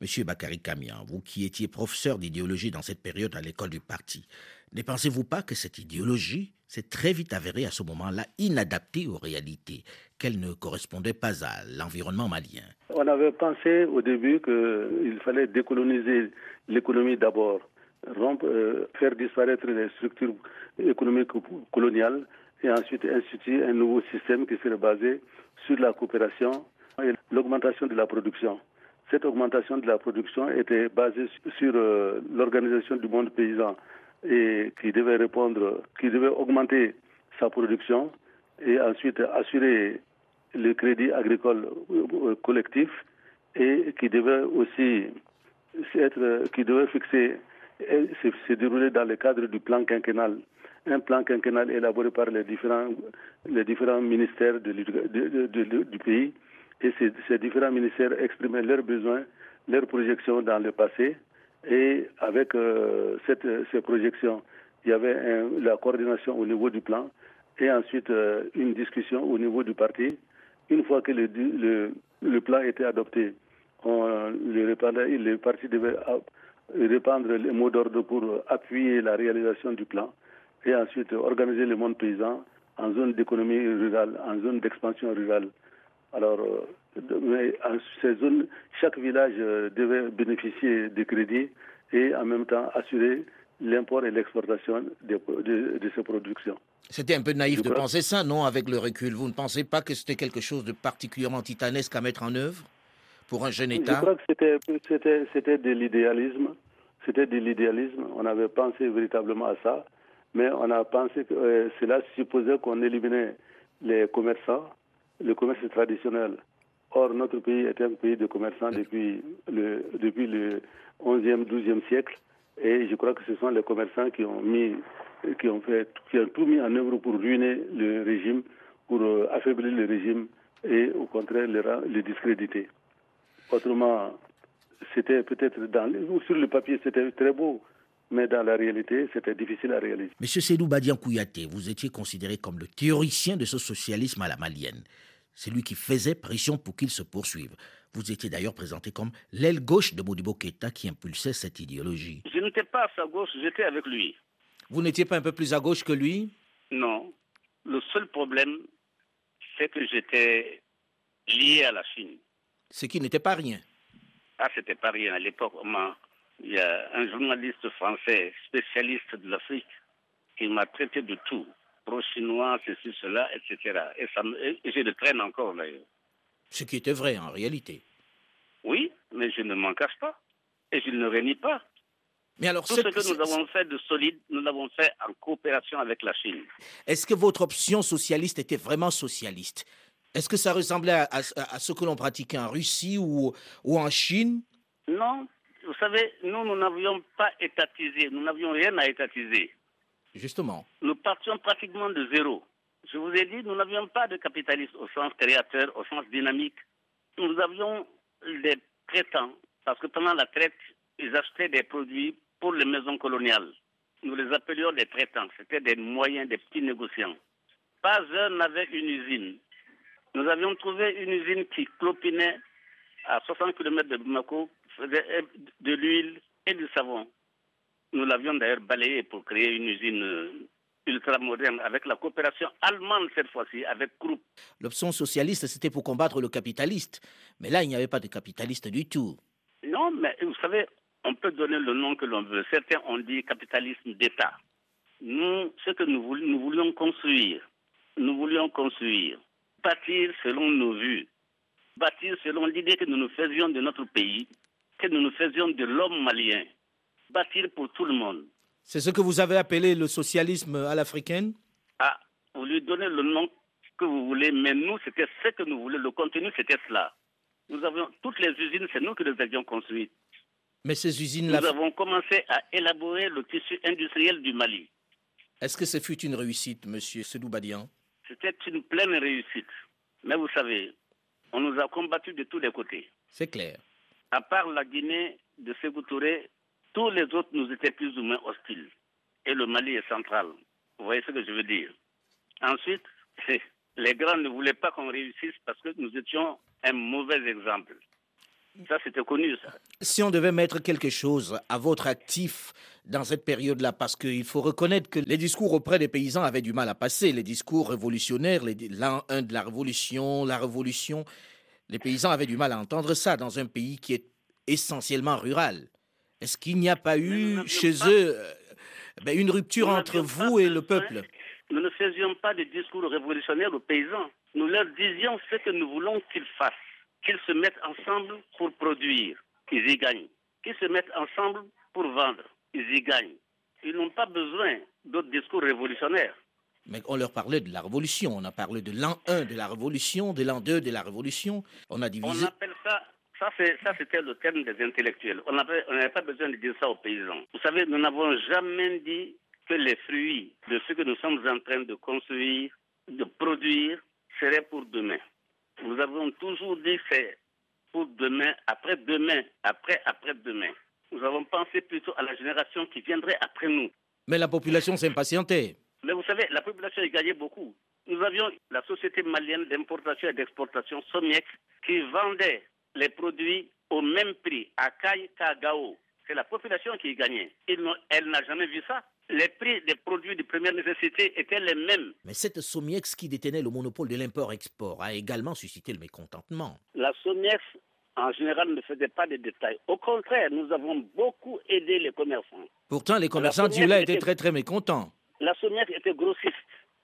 Monsieur 0.00 0.24
Bakary 0.24 0.58
Kamian, 0.58 1.04
vous 1.06 1.20
qui 1.20 1.44
étiez 1.44 1.68
professeur 1.68 2.16
d'idéologie 2.16 2.70
dans 2.70 2.80
cette 2.80 3.02
période 3.02 3.36
à 3.36 3.42
l'école 3.42 3.68
du 3.68 3.80
parti, 3.80 4.26
ne 4.72 4.80
pensez-vous 4.80 5.24
pas 5.24 5.42
que 5.42 5.54
cette 5.54 5.76
idéologie 5.76 6.54
s'est 6.66 6.88
très 6.88 7.12
vite 7.12 7.34
avérée 7.34 7.66
à 7.66 7.70
ce 7.70 7.82
moment-là 7.82 8.22
inadaptée 8.38 9.06
aux 9.06 9.18
réalités, 9.18 9.84
qu'elle 10.18 10.40
ne 10.40 10.54
correspondait 10.54 11.12
pas 11.12 11.44
à 11.44 11.66
l'environnement 11.76 12.30
malien? 12.30 12.64
On 12.88 13.06
avait 13.06 13.32
pensé 13.32 13.84
au 13.84 14.00
début 14.00 14.40
qu'il 14.40 15.18
fallait 15.22 15.46
décoloniser 15.46 16.30
l'économie 16.68 17.18
d'abord, 17.18 17.60
euh, 18.08 18.86
faire 18.98 19.14
disparaître 19.14 19.66
les 19.66 19.90
structures 19.98 20.36
économiques 20.78 21.32
coloniales 21.70 22.24
et 22.62 22.70
ensuite 22.70 23.04
instituer 23.04 23.64
un 23.64 23.72
nouveau 23.72 24.02
système 24.10 24.46
qui 24.46 24.56
serait 24.58 24.76
basé 24.76 25.20
sur 25.66 25.78
la 25.78 25.92
coopération 25.92 26.64
et 27.02 27.12
l'augmentation 27.30 27.86
de 27.86 27.94
la 27.94 28.06
production. 28.06 28.60
Cette 29.10 29.24
augmentation 29.24 29.78
de 29.78 29.86
la 29.86 29.98
production 29.98 30.48
était 30.50 30.88
basée 30.88 31.28
sur 31.58 31.72
euh, 31.74 32.20
l'organisation 32.34 32.96
du 32.96 33.08
monde 33.08 33.30
paysan 33.30 33.76
et 34.28 34.72
qui 34.80 34.92
devait 34.92 35.16
répondre, 35.16 35.82
qui 36.00 36.10
devait 36.10 36.28
augmenter 36.28 36.94
sa 37.38 37.50
production 37.50 38.10
et 38.64 38.80
ensuite 38.80 39.20
assurer 39.20 40.00
le 40.54 40.74
crédit 40.74 41.10
agricole 41.12 41.68
euh, 41.90 42.34
collectif 42.42 42.88
et 43.56 43.94
qui 43.98 44.08
devait 44.08 44.42
aussi 44.42 45.06
être, 45.94 46.44
qui 46.54 46.64
devait 46.64 46.86
fixer 46.86 47.36
se, 48.48 48.52
dérouler 48.52 48.90
dans 48.90 49.04
le 49.04 49.16
cadre 49.16 49.46
du 49.46 49.60
plan 49.60 49.84
quinquennal. 49.84 50.38
Un 50.86 50.98
plan 50.98 51.22
quinquennal 51.22 51.70
élaboré 51.70 52.10
par 52.10 52.26
les 52.30 52.42
différents, 52.44 52.88
ministères 54.00 54.60
de, 54.60 54.72
du 54.72 55.98
pays. 55.98 56.32
Et 56.82 56.92
ces, 57.28 57.38
différents 57.38 57.70
ministères 57.70 58.12
exprimaient 58.20 58.62
leurs 58.62 58.82
besoins, 58.82 59.22
leurs 59.68 59.86
projections 59.86 60.42
dans 60.42 60.58
le 60.58 60.72
passé. 60.72 61.16
Et 61.70 62.08
avec 62.18 62.56
euh, 62.56 63.16
cette, 63.28 63.46
ces 63.70 63.80
projections, 63.80 64.42
il 64.84 64.90
y 64.90 64.92
avait 64.92 65.44
la 65.60 65.76
coordination 65.76 66.36
au 66.36 66.44
niveau 66.44 66.68
du 66.70 66.80
plan 66.80 67.08
et 67.60 67.70
ensuite 67.70 68.10
euh, 68.10 68.44
une 68.56 68.74
discussion 68.74 69.22
au 69.22 69.38
niveau 69.38 69.62
du 69.62 69.74
parti. 69.74 70.18
Une 70.70 70.82
fois 70.84 71.00
que 71.02 71.12
le, 71.12 72.40
plan 72.40 72.60
était 72.62 72.84
adopté, 72.84 73.34
on, 73.84 74.30
le, 74.30 74.66
le 74.66 75.36
parti 75.38 75.68
devait 75.68 75.96
répandre 76.74 77.28
les 77.32 77.52
mots 77.52 77.70
d'ordre 77.70 78.02
pour 78.02 78.24
appuyer 78.48 79.00
la 79.00 79.14
réalisation 79.14 79.72
du 79.72 79.84
plan 79.84 80.12
et 80.64 80.74
ensuite 80.74 81.12
organiser 81.12 81.66
le 81.66 81.76
monde 81.76 81.96
paysan 81.98 82.44
en 82.78 82.92
zone 82.94 83.12
d'économie 83.12 83.58
rurale, 83.58 84.18
en 84.26 84.40
zone 84.40 84.60
d'expansion 84.60 85.12
rurale. 85.14 85.48
Alors, 86.12 86.40
euh, 86.40 87.20
mais 87.20 87.54
en 87.64 87.78
ces 88.00 88.14
zones, 88.16 88.46
chaque 88.80 88.98
village 88.98 89.32
euh, 89.38 89.70
devait 89.70 90.10
bénéficier 90.10 90.88
de 90.88 91.02
crédits 91.04 91.48
et 91.92 92.14
en 92.14 92.24
même 92.24 92.46
temps 92.46 92.68
assurer 92.74 93.24
l'import 93.60 94.04
et 94.04 94.10
l'exportation 94.10 94.84
de, 95.02 95.20
de, 95.42 95.78
de, 95.78 95.90
ces 95.94 96.02
productions. 96.02 96.56
C'était 96.90 97.14
un 97.14 97.22
peu 97.22 97.32
naïf 97.32 97.62
de 97.62 97.70
penser 97.70 98.02
ça, 98.02 98.24
non, 98.24 98.44
avec 98.44 98.68
le 98.68 98.78
recul? 98.78 99.14
Vous 99.14 99.28
ne 99.28 99.32
pensez 99.32 99.64
pas 99.64 99.80
que 99.82 99.94
c'était 99.94 100.16
quelque 100.16 100.40
chose 100.40 100.64
de 100.64 100.72
particulièrement 100.72 101.42
titanesque 101.42 101.94
à 101.94 102.00
mettre 102.00 102.22
en 102.22 102.34
œuvre 102.34 102.64
pour 103.28 103.46
un 103.46 103.50
jeune 103.50 103.72
État? 103.72 103.94
Je 103.94 104.00
crois 104.00 104.14
que 104.16 104.22
c'était, 104.28 104.58
c'était, 104.88 105.26
c'était 105.32 105.58
de 105.58 105.70
l'idéalisme. 105.70 106.48
C'était 107.06 107.26
de 107.26 107.36
l'idéalisme. 107.36 108.04
On 108.16 108.26
avait 108.26 108.48
pensé 108.48 108.88
véritablement 108.88 109.46
à 109.46 109.56
ça. 109.62 109.84
Mais 110.34 110.50
on 110.50 110.70
a 110.70 110.84
pensé 110.84 111.24
que 111.24 111.34
euh, 111.34 111.68
cela 111.80 112.00
supposait 112.14 112.58
qu'on 112.58 112.82
éliminait 112.82 113.36
les 113.82 114.08
commerçants, 114.08 114.70
le 115.22 115.34
commerce 115.34 115.60
traditionnel. 115.70 116.36
Or, 116.92 117.12
notre 117.14 117.38
pays 117.38 117.66
est 117.66 117.80
un 117.80 117.90
pays 117.90 118.16
de 118.16 118.26
commerçants 118.26 118.70
depuis 118.70 119.22
le, 119.50 119.84
depuis 119.98 120.26
le 120.26 120.60
11e, 121.04 121.44
12e 121.44 121.86
siècle. 121.88 122.18
Et 122.62 122.86
je 122.88 122.94
crois 122.96 123.14
que 123.14 123.24
ce 123.26 123.34
sont 123.36 123.48
les 123.48 123.62
commerçants 123.62 124.10
qui 124.10 124.24
ont 124.24 124.42
mis, 124.42 124.74
qui 125.40 125.48
ont 125.48 125.60
fait, 125.60 125.88
qui 126.10 126.18
ont 126.18 126.28
tout 126.28 126.46
mis 126.46 126.60
en 126.60 126.74
œuvre 126.76 126.96
pour 126.98 127.18
ruiner 127.18 127.60
le 127.74 128.02
régime, 128.02 128.42
pour 128.88 129.00
euh, 129.02 129.26
affaiblir 129.32 129.72
le 129.72 129.86
régime 129.86 130.28
et 130.64 130.90
au 130.92 131.06
contraire 131.06 131.48
le, 131.48 131.62
le 131.88 132.02
discréditer. 132.02 132.68
Autrement, 133.50 134.12
c'était 134.94 135.22
peut-être 135.22 135.60
dans, 135.66 135.92
sur 136.26 136.36
le 136.36 136.46
papier, 136.46 136.78
c'était 136.82 137.10
très 137.12 137.32
beau, 137.32 137.60
mais 138.12 138.28
dans 138.28 138.42
la 138.42 138.56
réalité, 138.56 139.08
c'était 139.12 139.34
difficile 139.34 139.72
à 139.72 139.80
réaliser. 139.80 140.12
Monsieur 140.20 140.40
Sédou 140.40 140.66
Badian 140.66 140.96
Kouyaté, 140.96 141.46
vous 141.46 141.70
étiez 141.70 141.88
considéré 141.88 142.36
comme 142.36 142.58
le 142.58 142.66
théoricien 142.68 143.36
de 143.36 143.44
ce 143.44 143.58
socialisme 143.58 144.20
à 144.22 144.28
la 144.28 144.36
malienne. 144.36 144.84
C'est 145.34 145.50
lui 145.50 145.62
qui 145.62 145.74
faisait 145.74 146.14
pression 146.14 146.58
pour 146.58 146.76
qu'il 146.76 146.90
se 146.90 147.02
poursuive. 147.02 147.56
Vous 147.94 148.12
étiez 148.12 148.28
d'ailleurs 148.28 148.54
présenté 148.54 148.92
comme 148.92 149.10
l'aile 149.32 149.60
gauche 149.60 149.94
de 149.94 150.02
Modibo 150.02 150.34
Keita 150.34 150.70
qui 150.70 150.88
impulsait 150.88 151.32
cette 151.32 151.58
idéologie. 151.58 152.22
Je 152.32 152.38
n'étais 152.38 152.64
pas 152.64 152.84
à 152.84 152.90
sa 152.94 153.06
gauche, 153.06 153.30
j'étais 153.40 153.64
avec 153.64 153.86
lui. 153.86 154.14
Vous 154.68 154.82
n'étiez 154.82 155.06
pas 155.06 155.16
un 155.16 155.22
peu 155.22 155.32
plus 155.32 155.54
à 155.54 155.60
gauche 155.60 155.82
que 155.82 155.92
lui? 155.92 156.34
Non. 156.70 157.12
Le 157.64 157.80
seul 157.92 158.06
problème, 158.08 158.58
c'est 159.56 159.70
que 159.70 159.86
j'étais 159.86 160.62
lié 161.28 161.64
à 161.64 161.72
la 161.72 161.82
Chine. 161.94 162.18
Ce 162.70 162.86
qui 162.86 163.00
n'était 163.00 163.18
pas 163.18 163.34
rien. 163.34 163.58
Ah, 164.38 164.48
c'était 164.54 164.74
pas 164.74 164.90
rien. 164.90 165.14
À 165.14 165.18
l'époque, 165.18 165.52
il 166.40 166.52
y 166.52 166.58
a 166.58 166.90
un 166.94 167.08
journaliste 167.08 167.68
français 167.70 168.32
spécialiste 168.46 169.16
de 169.16 169.28
l'Afrique 169.28 169.66
qui 170.36 170.48
m'a 170.48 170.66
traité 170.66 171.02
de 171.02 171.16
tout 171.26 171.46
pro-chinois, 171.84 172.58
ceci, 172.64 172.96
cela, 173.00 173.28
etc. 173.34 173.80
Et, 173.98 174.06
ça 174.14 174.22
je 174.22 174.80
le 174.80 174.94
traîne 174.94 175.20
encore 175.20 175.54
d'ailleurs. 175.54 175.84
Ce 176.50 176.64
qui 176.64 176.76
était 176.76 176.92
vrai 176.92 177.18
en 177.18 177.30
réalité. 177.30 177.82
Oui, 178.64 178.92
mais 179.12 179.30
je 179.30 179.42
ne 179.42 179.54
m'en 179.54 179.74
cache 179.74 179.98
pas. 180.00 180.18
Et 180.70 180.80
je 180.80 180.90
ne 180.90 181.06
renie 181.06 181.34
pas. 181.34 181.62
Mais 182.38 182.48
alors, 182.48 182.66
Tout 182.66 182.76
ce 182.76 182.80
que 182.80 183.14
nous 183.14 183.20
avons 183.20 183.46
fait 183.48 183.64
de 183.66 183.76
solide, 183.78 184.18
nous 184.30 184.40
l'avons 184.40 184.68
fait 184.70 184.90
en 185.06 185.12
coopération 185.14 185.78
avec 185.78 186.02
la 186.02 186.12
Chine. 186.14 186.42
Est-ce 186.86 187.06
que 187.06 187.14
votre 187.14 187.42
option 187.42 187.82
socialiste 187.82 188.38
était 188.38 188.56
vraiment 188.56 188.90
socialiste? 188.90 189.66
Est-ce 190.14 190.28
que 190.28 190.36
ça 190.36 190.52
ressemblait 190.52 190.92
à, 190.92 191.08
à, 191.10 191.58
ce 191.58 191.72
que 191.72 191.84
l'on 191.84 191.96
pratiquait 191.96 192.38
en 192.38 192.48
Russie 192.48 192.98
ou, 192.98 193.34
ou 193.64 193.78
en 193.78 193.90
Chine? 193.90 194.42
Non. 194.88 195.26
Vous 195.64 195.74
savez, 195.74 196.12
nous, 196.24 196.44
nous 196.44 196.56
n'avions 196.56 197.02
pas 197.16 197.30
étatisé. 197.40 198.08
Nous 198.10 198.22
n'avions 198.22 198.52
rien 198.52 198.76
à 198.78 198.86
étatiser. 198.86 199.54
Justement. 200.14 200.66
Nous 200.82 200.94
partions 200.96 201.38
pratiquement 201.38 201.90
de 201.90 202.06
zéro. 202.12 202.42
Je 202.92 202.98
vous 202.98 203.12
ai 203.12 203.24
dit, 203.26 203.42
nous 203.44 203.54
n'avions 203.54 203.86
pas 203.86 204.08
de 204.08 204.16
capitalistes 204.16 204.74
au 204.74 204.88
sens 204.88 205.12
créateur, 205.16 205.74
au 205.76 205.84
sens 205.84 206.04
dynamique. 206.10 206.56
Nous 207.18 207.38
avions 207.40 207.86
des 208.42 208.56
traitants, 208.88 209.32
parce 209.64 209.78
que 209.78 209.86
pendant 209.86 210.14
la 210.14 210.26
traite, 210.26 210.52
ils 210.98 211.14
achetaient 211.16 211.48
des 211.48 211.62
produits 211.62 212.16
pour 212.40 212.52
les 212.52 212.64
maisons 212.64 212.98
coloniales. 212.98 213.52
Nous 214.02 214.16
les 214.16 214.32
appelions 214.34 214.72
des 214.72 214.86
traitants. 214.86 215.28
C'était 215.38 215.60
des 215.60 215.76
moyens, 215.76 216.28
des 216.28 216.38
petits 216.38 216.62
négociants. 216.62 217.16
Pas 217.82 218.00
un 218.00 218.30
n'avait 218.30 218.64
une 218.64 218.88
usine. 218.88 219.38
Nous 220.14 220.28
avions 220.28 220.54
trouvé 220.56 220.90
une 221.02 221.12
usine 221.12 221.46
qui 221.54 221.66
clopinait 221.78 222.38
à 223.06 223.20
60 223.26 223.56
km 223.56 223.88
de 223.88 223.96
Bamako, 223.96 224.50
de 224.78 225.72
l'huile 225.72 226.20
et 226.46 226.54
du 226.54 226.68
savon. 226.74 227.06
Nous 227.92 228.04
l'avions 228.04 228.34
d'ailleurs 228.34 228.60
balayé 228.60 229.02
pour 229.02 229.24
créer 229.24 229.54
une 229.54 229.68
usine 229.68 230.02
euh, 230.02 230.48
ultramoderne 230.86 231.60
avec 231.60 231.86
la 231.86 231.96
coopération 231.96 232.48
allemande 232.60 233.08
cette 233.14 233.28
fois-ci, 233.28 233.64
avec 233.64 233.98
Krupp. 233.98 234.20
L'option 234.60 234.92
socialiste, 234.92 235.46
c'était 235.46 235.70
pour 235.70 235.84
combattre 235.84 236.20
le 236.20 236.28
capitaliste. 236.28 237.00
Mais 237.40 237.50
là, 237.50 237.62
il 237.62 237.68
n'y 237.68 237.76
avait 237.76 237.88
pas 237.88 238.00
de 238.00 238.08
capitaliste 238.08 238.68
du 238.68 238.88
tout. 238.88 239.16
Non, 239.64 239.90
mais 239.90 240.16
vous 240.22 240.34
savez, 240.40 240.66
on 241.04 241.14
peut 241.14 241.32
donner 241.32 241.58
le 241.58 241.74
nom 241.74 241.94
que 241.94 242.06
l'on 242.06 242.22
veut. 242.22 242.44
Certains 242.50 242.80
ont 242.86 242.98
dit 242.98 243.22
capitalisme 243.24 243.92
d'État. 243.94 244.32
Nous, 245.00 245.52
ce 245.64 245.70
que 245.72 245.82
nous, 245.84 246.02
voulions, 246.02 246.26
nous 246.26 246.40
voulions 246.40 246.72
construire, 246.72 247.40
nous 247.96 248.16
voulions 248.16 248.48
construire, 248.48 249.18
bâtir 249.62 250.12
selon 250.22 250.50
nos 250.50 250.74
vues, 250.74 251.08
bâtir 251.76 252.16
selon 252.22 252.46
l'idée 252.46 252.76
que 252.76 252.84
nous 252.84 252.96
nous 252.96 253.08
faisions 253.10 253.48
de 253.48 253.60
notre 253.60 253.84
pays, 253.84 254.28
que 254.82 254.88
nous 254.88 255.00
nous 255.00 255.12
faisions 255.12 255.48
de 255.48 255.64
l'homme 255.64 256.02
malien, 256.02 256.42
bâtir 257.10 257.46
pour 257.54 257.72
tout 257.72 257.84
le 257.84 257.94
monde. 257.94 258.24
C'est 258.64 258.80
ce 258.80 258.90
que 258.90 259.00
vous 259.00 259.20
avez 259.20 259.36
appelé 259.36 259.74
le 259.76 259.86
socialisme 259.86 260.56
à 260.56 260.74
l'africaine? 260.74 261.34
Ah, 261.78 261.98
vous 262.34 262.44
lui 262.44 262.60
donnez 262.62 262.88
le 262.88 263.02
nom 263.02 263.28
que 263.78 263.84
vous 263.84 264.06
voulez, 264.06 264.32
mais 264.32 264.54
nous, 264.54 264.76
c'était 264.84 265.06
ce 265.22 265.28
que 265.30 265.44
nous 265.44 265.60
voulions. 265.60 265.78
Le 265.78 265.90
contenu, 265.92 266.30
c'était 266.36 266.58
cela. 266.66 266.92
Nous 267.48 267.62
avions 267.64 267.88
toutes 268.02 268.18
les 268.18 268.30
usines, 268.38 268.66
c'est 268.72 268.80
nous 268.80 268.94
qui 268.94 269.04
les 269.04 269.20
avions 269.20 269.44
construites. 269.44 269.92
Mais 270.64 270.74
ces 270.74 271.00
usines-là. 271.02 271.40
Nous 271.40 271.46
avons 271.46 271.70
commencé 271.72 272.24
à 272.28 272.42
élaborer 272.52 273.08
le 273.08 273.22
tissu 273.24 273.58
industriel 273.64 274.20
du 274.22 274.32
Mali. 274.32 274.68
Est-ce 275.40 275.56
que 275.56 275.64
ce 275.64 275.78
fut 275.80 276.00
une 276.04 276.14
réussite, 276.14 276.66
monsieur 276.66 277.02
Sedoubadian 277.02 277.68
C'était 278.08 278.34
une 278.46 278.62
pleine 278.62 278.94
réussite. 278.94 279.50
Mais 280.04 280.16
vous 280.16 280.28
savez, 280.34 280.72
on 281.32 281.40
nous 281.40 281.58
a 281.60 281.68
combattus 281.68 282.14
de 282.14 282.24
tous 282.24 282.38
les 282.40 282.50
côtés. 282.52 282.88
C'est 283.10 283.28
clair. 283.28 283.58
À 284.12 284.20
part 284.20 284.46
la 284.48 284.64
Guinée 284.66 285.18
de 285.38 285.54
Sékou 285.62 285.80
Touré, 285.82 286.30
tous 286.74 286.90
les 286.90 287.04
autres 287.14 287.30
nous 287.32 287.50
étaient 287.50 287.70
plus 287.70 287.96
ou 287.98 288.02
moins 288.02 288.20
hostiles. 288.26 288.68
Et 289.24 289.32
le 289.32 289.46
Mali 289.46 289.74
est 289.74 289.88
central. 289.88 290.26
Vous 290.78 290.84
voyez 290.84 291.02
ce 291.06 291.12
que 291.12 291.24
je 291.24 291.32
veux 291.32 291.42
dire? 291.42 291.70
Ensuite, 292.42 292.84
les 293.78 293.94
grands 293.94 294.18
ne 294.18 294.28
voulaient 294.28 294.52
pas 294.52 294.70
qu'on 294.70 294.90
réussisse 294.90 295.34
parce 295.46 295.58
que 295.62 295.70
nous 295.78 295.96
étions 295.96 296.38
un 296.62 296.72
mauvais 296.74 297.26
exemple. 297.26 297.74
Ça, 298.68 298.76
c'était 298.84 299.02
connu. 299.02 299.34
Si 299.80 300.02
on 300.02 300.10
devait 300.10 300.30
mettre 300.30 300.58
quelque 300.58 300.90
chose 300.90 301.40
à 301.48 301.56
votre 301.56 301.86
actif 301.86 302.52
dans 302.84 303.04
cette 303.04 303.24
période-là, 303.24 303.72
parce 303.72 303.96
qu'il 303.96 304.24
faut 304.24 304.42
reconnaître 304.42 304.90
que 304.90 304.98
les 304.98 305.16
discours 305.16 305.54
auprès 305.54 305.78
des 305.78 305.88
paysans 305.88 306.22
avaient 306.22 306.42
du 306.42 306.52
mal 306.52 306.68
à 306.68 306.74
passer, 306.74 307.12
les 307.12 307.22
discours 307.22 307.70
révolutionnaires, 307.70 308.42
l'un 308.44 309.02
un 309.08 309.22
de 309.22 309.32
la 309.32 309.42
révolution, 309.42 310.26
la 310.26 310.36
révolution, 310.36 311.06
les 311.72 311.78
paysans 311.78 312.10
avaient 312.10 312.26
du 312.26 312.36
mal 312.36 312.52
à 312.52 312.58
entendre 312.58 312.92
ça 312.92 313.16
dans 313.16 313.38
un 313.38 313.46
pays 313.46 313.78
qui 313.78 313.94
est 313.94 314.04
essentiellement 314.46 315.16
rural. 315.16 315.68
Est-ce 316.20 316.36
qu'il 316.36 316.58
n'y 316.58 316.68
a 316.68 316.76
pas 316.76 316.98
eu 316.98 317.38
chez 317.46 317.72
eux 317.72 318.14
euh, 318.14 318.32
ben, 319.02 319.18
une 319.18 319.30
rupture 319.30 319.70
entre 319.70 320.00
vous 320.00 320.38
et 320.38 320.50
le 320.50 320.60
peuple? 320.60 321.00
Nous 321.50 321.60
ne 321.60 321.70
faisions 321.70 322.14
pas 322.16 322.34
de 322.34 322.44
discours 322.44 322.90
révolutionnaires 322.90 323.54
aux 323.54 323.60
paysans. 323.60 324.10
Nous 324.34 324.46
leur 324.46 324.66
disions 324.76 325.18
ce 325.30 325.36
que 325.36 325.50
nous 325.50 325.68
voulons 325.70 326.02
qu'ils 326.12 326.26
fassent, 326.38 326.52
qu'ils 327.04 327.18
se 327.26 327.32
mettent 327.32 327.60
ensemble 327.64 328.16
pour 328.36 328.52
produire, 328.52 329.16
qu'ils 329.48 329.68
y 329.68 329.78
gagnent, 329.78 330.08
qu'ils 330.44 330.56
se 330.60 330.66
mettent 330.66 330.92
ensemble 330.94 331.40
pour 331.72 331.84
vendre, 331.84 332.24
ils 332.52 332.70
y 332.76 332.82
gagnent. 332.82 333.16
Ils 333.64 333.74
n'ont 333.74 333.90
pas 333.90 334.06
besoin 334.06 334.58
d'autres 334.84 335.10
discours 335.10 335.42
révolutionnaires. 335.42 336.14
Mais 336.66 336.80
on 336.86 336.96
leur 336.96 337.12
parlait 337.12 337.40
de 337.40 337.52
la 337.52 337.60
révolution. 337.60 338.16
On 338.16 338.24
a 338.24 338.32
parlé 338.32 338.62
de 338.62 338.72
l'an 338.72 339.00
1 339.06 339.22
de 339.22 339.34
la 339.34 339.48
révolution, 339.48 340.12
de 340.12 340.22
l'an 340.22 340.40
2 340.40 340.60
de 340.60 340.70
la 340.70 340.82
révolution. 340.82 341.42
On 341.70 341.82
a 341.82 341.88
divisé. 341.88 342.24
On 342.24 342.28
appelle 342.28 342.54
ça 342.64 342.80
ça, 343.62 343.72
c'était 343.78 344.02
le 344.02 344.14
terme 344.16 344.42
des 344.42 344.64
intellectuels. 344.64 345.20
On 345.26 345.32
n'avait 345.32 345.88
pas 345.90 346.02
besoin 346.02 346.28
de 346.28 346.36
dire 346.36 346.54
ça 346.58 346.68
aux 346.68 346.76
paysans. 346.76 347.22
Vous 347.32 347.40
savez, 347.40 347.66
nous 347.66 347.78
n'avons 347.78 348.16
jamais 348.28 348.80
dit 348.80 349.16
que 349.46 349.54
les 349.54 349.76
fruits 349.86 350.34
de 350.48 350.60
ce 350.66 350.72
que 350.72 350.82
nous 350.82 350.96
sommes 350.96 351.20
en 351.26 351.38
train 351.40 351.60
de 351.60 351.74
construire, 351.74 352.50
de 352.88 353.04
produire, 353.04 353.78
seraient 354.20 354.42
pour 354.42 354.64
demain. 354.66 354.98
Nous 355.64 355.78
avons 355.80 356.10
toujours 356.12 356.56
dit 356.58 356.78
c'est 356.90 357.18
pour 357.72 357.86
demain, 357.98 358.34
après-demain, 358.46 359.22
après, 359.42 359.80
après-demain. 359.86 360.50
Nous 360.90 361.02
avons 361.02 361.24
pensé 361.24 361.60
plutôt 361.62 361.92
à 361.96 362.02
la 362.02 362.14
génération 362.16 362.66
qui 362.66 362.80
viendrait 362.82 363.16
après 363.20 363.48
nous. 363.48 363.70
Mais 364.08 364.18
la 364.18 364.28
population 364.28 364.76
s'impatientait. 364.76 365.56
Mais 365.84 365.92
vous 365.92 366.02
savez, 366.04 366.26
la 366.30 366.42
population 366.42 366.82
a 366.82 366.88
gagné 366.88 367.12
beaucoup. 367.12 367.54
Nous 367.88 368.00
avions 368.02 368.30
la 368.50 368.62
société 368.62 369.02
malienne 369.02 369.46
d'importation 369.46 370.08
et 370.08 370.12
d'exportation, 370.12 370.80
SOMIEX, 370.92 371.26
qui 371.66 371.80
vendait 371.90 372.44
les 372.76 372.88
produits 372.88 373.50
au 373.70 373.82
même 373.82 374.14
prix 374.24 374.52
à 374.56 374.70
Caille 374.70 375.10
qu'à 375.18 375.34
Gao. 375.34 375.76
C'est 376.06 376.14
la 376.14 376.24
population 376.24 376.72
qui 376.80 376.94
gagnait. 376.94 377.32
Elle 377.46 378.10
n'a 378.10 378.22
jamais 378.24 378.46
vu 378.46 378.62
ça. 378.66 378.82
Les 379.08 379.28
prix 379.28 379.60
des 379.62 379.74
produits 379.74 380.14
de 380.16 380.22
première 380.22 380.54
nécessité 380.54 381.12
étaient 381.20 381.40
les 381.40 381.54
mêmes. 381.54 381.92
Mais 382.04 382.14
cette 382.14 382.40
Somiex 382.40 382.94
qui 382.94 383.08
détenait 383.08 383.42
le 383.42 383.50
monopole 383.50 383.88
de 383.88 383.96
l'import-export 383.96 384.82
a 384.82 384.92
également 384.92 385.34
suscité 385.34 385.72
le 385.72 385.78
mécontentement. 385.80 386.58
La 386.74 386.92
Somiex, 387.02 387.42
en 387.96 388.12
général, 388.12 388.54
ne 388.54 388.60
faisait 388.62 388.88
pas 388.88 389.06
de 389.06 389.16
détails. 389.16 389.58
Au 389.66 389.76
contraire, 389.76 390.30
nous 390.30 390.50
avons 390.52 390.76
beaucoup 390.96 391.40
aidé 391.48 391.80
les 391.80 391.92
commerçants. 391.92 392.46
Pourtant, 392.68 392.98
les 392.98 393.08
commerçants 393.08 393.48
du 393.48 393.66
lait 393.66 393.82
étaient 393.82 393.98
très 393.98 394.14
très 394.14 394.32
mécontents. 394.32 394.92
La 395.22 395.34
Somiex 395.34 395.70
était 395.70 395.94
grossiste. 395.94 396.34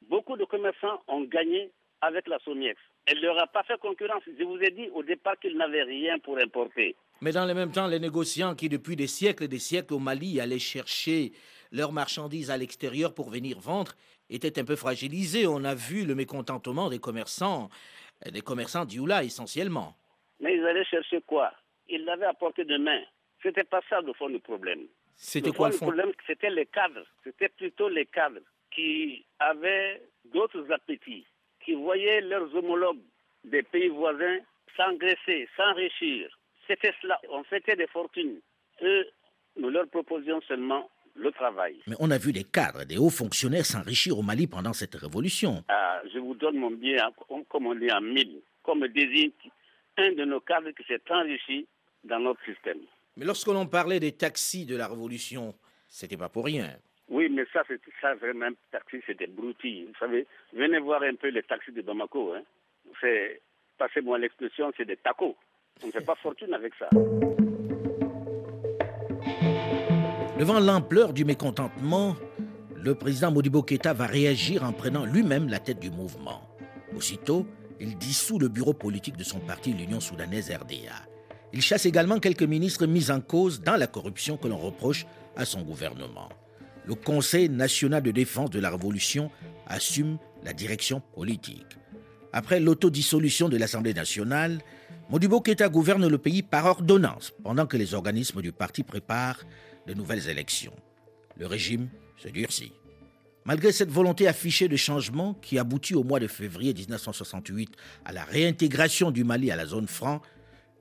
Beaucoup 0.03 0.37
de 0.37 0.45
commerçants 0.45 1.03
ont 1.09 1.23
gagné 1.23 1.73
avec 2.01 2.29
la 2.29 2.39
Somiex. 2.39 2.81
Elle 3.07 3.17
ne 3.17 3.23
leur 3.23 3.39
a 3.43 3.49
pas 3.49 3.65
fait 3.65 3.77
concurrence. 3.81 4.23
Je 4.27 4.45
vous 4.45 4.59
ai 4.59 4.71
dit 4.71 4.89
au 4.95 5.03
départ 5.03 5.37
qu'ils 5.41 5.57
n'avaient 5.57 5.83
rien 5.83 6.21
pour 6.21 6.39
importer. 6.39 6.95
Mais 7.21 7.33
dans 7.33 7.47
le 7.47 7.53
même 7.53 7.73
temps, 7.73 7.89
les 7.89 7.99
négociants 7.99 8.55
qui, 8.55 8.69
depuis 8.69 8.95
des 8.95 9.09
siècles 9.09 9.43
et 9.43 9.49
des 9.49 9.59
siècles 9.59 9.93
au 9.95 9.99
Mali, 9.99 10.41
allaient 10.41 10.61
chercher 10.61 11.33
leurs 11.73 11.91
marchandises 11.91 12.53
à 12.53 12.57
l'extérieur 12.57 13.13
pour 13.13 13.29
venir 13.29 13.59
vendre, 13.59 13.95
étaient 14.31 14.61
un 14.61 14.65
peu 14.65 14.77
fragilisés. 14.77 15.49
On 15.49 15.65
a 15.65 15.75
vu 15.75 16.07
le 16.07 16.15
mécontentement 16.15 16.89
des 16.91 17.01
commerçants 17.01 17.69
Des 18.25 18.41
commerçants 18.41 18.85
d'Ioula 18.85 19.25
essentiellement. 19.25 19.97
Mais 20.39 20.55
ils 20.57 20.65
allaient 20.65 20.85
chercher 20.85 21.21
quoi? 21.23 21.53
Ils 21.89 22.05
l'avaient 22.05 22.27
apporté 22.27 22.65
de 22.65 22.77
main. 22.77 23.03
C'était 23.43 23.65
pas 23.65 23.81
ça 23.91 24.01
le 24.01 24.13
fond 24.13 24.29
du 24.29 24.39
problème. 24.39 24.87
C'était 25.19 25.51
quoi 25.51 25.69
le 25.69 25.75
fond 25.75 25.87
problème 25.87 26.13
C'était 26.27 26.49
les 26.51 26.67
cadres. 26.67 27.05
C'était 27.25 27.49
plutôt 27.49 27.89
les 27.89 28.07
cadres 28.07 28.41
qui 28.71 29.27
avaient 29.41 30.01
d'autres 30.33 30.71
appétits, 30.73 31.27
qui 31.65 31.75
voyaient 31.75 32.21
leurs 32.21 32.55
homologues 32.55 33.03
des 33.45 33.63
pays 33.65 33.89
voisins 33.89 34.39
s'engraisser, 34.77 35.49
s'enrichir. 35.57 36.29
C'était 36.67 36.95
cela. 37.03 37.21
On 37.31 37.43
fêtait 37.45 37.75
des 37.75 37.89
fortunes. 37.89 38.41
Eux, 38.83 39.07
nous 39.59 39.71
leur 39.71 39.89
proposions 39.89 40.41
seulement 40.43 40.89
le 41.17 41.33
travail. 41.33 41.77
Mais 41.89 41.97
on 41.99 42.13
a 42.13 42.19
vu 42.19 42.33
des 42.33 42.45
cadres, 42.45 42.85
des 42.85 42.97
hauts 42.97 43.11
fonctionnaires 43.11 43.67
s'enrichir 43.67 44.17
au 44.17 44.23
Mali 44.23 44.47
pendant 44.47 44.73
cette 44.73 44.95
révolution. 44.95 45.65
Ah, 45.69 46.01
je 46.13 46.19
vous 46.21 46.35
donne 46.35 46.59
mon 46.59 46.71
bien, 46.71 47.11
comme 47.49 47.67
on 47.67 47.75
dit 47.75 47.91
en 47.91 48.01
mille, 48.01 48.41
comme 48.63 48.87
désigne 48.87 49.33
un 49.97 50.13
de 50.13 50.25
nos 50.25 50.41
cadres 50.41 50.71
qui 50.71 50.85
s'est 50.85 51.03
enrichi 51.11 51.67
dans 52.05 52.21
notre 52.21 52.45
système. 52.45 52.79
Mais 53.19 53.25
lorsque 53.25 53.49
l'on 53.49 53.67
parlait 53.67 53.99
des 53.99 54.13
taxis 54.13 54.65
de 54.65 54.77
la 54.77 54.87
révolution, 54.87 55.53
c'était 55.89 56.17
pas 56.17 56.29
pour 56.29 56.45
rien. 56.45 56.71
Oui, 57.09 57.29
mais 57.29 57.45
ça, 57.53 57.65
c'est 57.67 57.81
ça 58.01 58.15
vraiment, 58.15 58.51
taxi, 58.71 58.99
c'était 59.05 59.27
broutilles. 59.27 59.87
Vous 59.87 59.99
savez, 59.99 60.25
venez 60.53 60.79
voir 60.79 61.03
un 61.03 61.17
peu 61.17 61.29
les 61.29 61.43
taxis 61.43 61.73
de 61.73 61.83
Bamako. 61.83 62.35
Hein. 62.35 62.43
C'est, 63.01 63.41
passez-moi 63.77 64.19
l'expression, 64.19 64.71
c'est 64.77 64.85
des 64.85 64.99
tacos. 64.99 65.37
On 65.83 65.89
ne 65.89 65.93
fait 65.93 66.05
pas 66.05 66.15
fortune 66.15 66.55
avec 66.55 66.73
ça. 66.79 66.89
Devant 70.39 70.61
l'ampleur 70.61 71.13
du 71.13 71.25
mécontentement, 71.25 72.15
le 72.77 72.95
président 72.95 73.33
Modibo 73.33 73.65
Keïta 73.65 73.95
va 73.95 74.07
réagir 74.07 74.63
en 74.63 74.73
prenant 74.73 75.05
lui-même 75.05 75.49
la 75.49 75.59
tête 75.59 75.81
du 75.81 75.91
mouvement. 75.91 76.57
Aussitôt, 76.95 77.47
il 77.81 77.99
dissout 77.99 78.39
le 78.39 78.49
bureau 78.49 78.75
politique 78.75 79.17
de 79.17 79.25
son 79.25 79.41
parti, 79.41 79.73
l'Union 79.73 79.99
soudanaise 79.99 80.53
RDA. 80.53 81.18
Il 81.53 81.63
chasse 81.63 81.87
également 81.87 82.19
quelques 82.21 82.43
ministres 82.43 82.87
mis 82.87 83.11
en 83.11 83.21
cause 83.21 83.63
dans 83.63 83.77
la 83.77 83.87
corruption 83.87 84.37
que 84.37 84.49
l'on 84.49 84.59
reproche 84.59 85.07
à 85.37 85.45
son 85.45 85.63
gouvernement. 85.63 86.29
Le 86.85 86.95
Conseil 86.95 87.49
national 87.49 88.03
de 88.03 88.11
défense 88.11 88.51
de 88.51 88.61
la 88.61 88.71
Révolution 88.71 89.31
assume 89.67 90.19
la 90.45 90.53
direction 90.53 91.01
politique. 91.15 91.79
Après 92.33 92.61
l'autodissolution 92.61 93.49
de 93.49 93.57
l'Assemblée 93.57 93.95
nationale, 93.95 94.61
Modibo 95.11 95.41
Keita 95.41 95.69
gouverne 95.69 96.07
le 96.07 96.19
pays 96.19 96.43
par 96.43 96.67
ordonnance 96.67 97.33
pendant 97.43 97.67
que 97.67 97.79
les 97.79 97.95
organismes 97.95 98.43
du 98.43 98.53
parti 98.53 98.83
préparent 98.83 99.41
de 99.87 99.95
nouvelles 99.95 100.29
élections. 100.29 100.75
Le 101.39 101.47
régime 101.47 101.89
se 102.19 102.29
durcit. 102.29 102.73
Malgré 103.47 103.73
cette 103.73 103.91
volonté 103.91 104.29
affichée 104.29 104.69
de 104.69 104.77
changement 104.77 105.33
qui 105.33 105.59
aboutit 105.59 105.95
au 105.95 106.05
mois 106.05 106.21
de 106.21 106.27
février 106.27 106.75
1968 106.75 107.71
à 108.05 108.13
la 108.13 108.25
réintégration 108.25 109.11
du 109.11 109.25
Mali 109.25 109.51
à 109.51 109.57
la 109.57 109.65
zone 109.65 109.87
franc, 109.87 110.21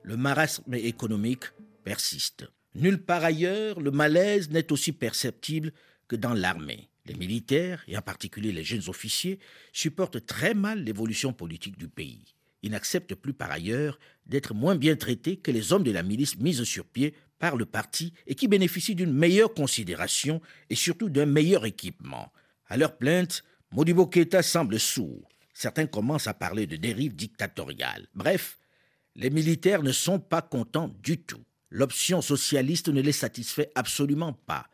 le 0.08 0.16
marasme 0.16 0.72
économique 0.72 1.44
persiste. 1.84 2.46
Nulle 2.74 3.04
part 3.04 3.24
ailleurs, 3.24 3.78
le 3.78 3.90
malaise 3.90 4.48
n'est 4.48 4.72
aussi 4.72 4.92
perceptible 4.92 5.70
que 6.08 6.16
dans 6.16 6.32
l'armée. 6.32 6.88
Les 7.04 7.12
militaires, 7.12 7.84
et 7.86 7.98
en 7.98 8.00
particulier 8.00 8.50
les 8.50 8.64
jeunes 8.64 8.88
officiers, 8.88 9.38
supportent 9.70 10.24
très 10.24 10.54
mal 10.54 10.82
l'évolution 10.82 11.34
politique 11.34 11.76
du 11.76 11.88
pays. 11.88 12.34
Ils 12.62 12.70
n'acceptent 12.70 13.16
plus 13.16 13.34
par 13.34 13.50
ailleurs 13.50 13.98
d'être 14.24 14.54
moins 14.54 14.76
bien 14.76 14.96
traités 14.96 15.36
que 15.36 15.50
les 15.50 15.74
hommes 15.74 15.84
de 15.84 15.92
la 15.92 16.02
milice 16.02 16.38
mise 16.38 16.64
sur 16.64 16.86
pied 16.86 17.14
par 17.38 17.56
le 17.56 17.66
parti 17.66 18.14
et 18.26 18.34
qui 18.34 18.48
bénéficient 18.48 18.94
d'une 18.94 19.12
meilleure 19.12 19.52
considération 19.52 20.40
et 20.70 20.74
surtout 20.74 21.10
d'un 21.10 21.26
meilleur 21.26 21.66
équipement. 21.66 22.32
À 22.68 22.78
leur 22.78 22.96
plainte, 22.96 23.44
Modibo 23.72 24.06
Keita 24.06 24.42
semble 24.42 24.80
sourd. 24.80 25.28
Certains 25.52 25.86
commencent 25.86 26.28
à 26.28 26.34
parler 26.34 26.66
de 26.66 26.76
dérive 26.76 27.14
dictatoriale. 27.14 28.06
Bref, 28.14 28.58
les 29.18 29.30
militaires 29.30 29.82
ne 29.82 29.90
sont 29.90 30.20
pas 30.20 30.42
contents 30.42 30.90
du 31.02 31.18
tout. 31.18 31.42
L'option 31.70 32.22
socialiste 32.22 32.88
ne 32.88 33.02
les 33.02 33.12
satisfait 33.12 33.70
absolument 33.74 34.32
pas. 34.32 34.66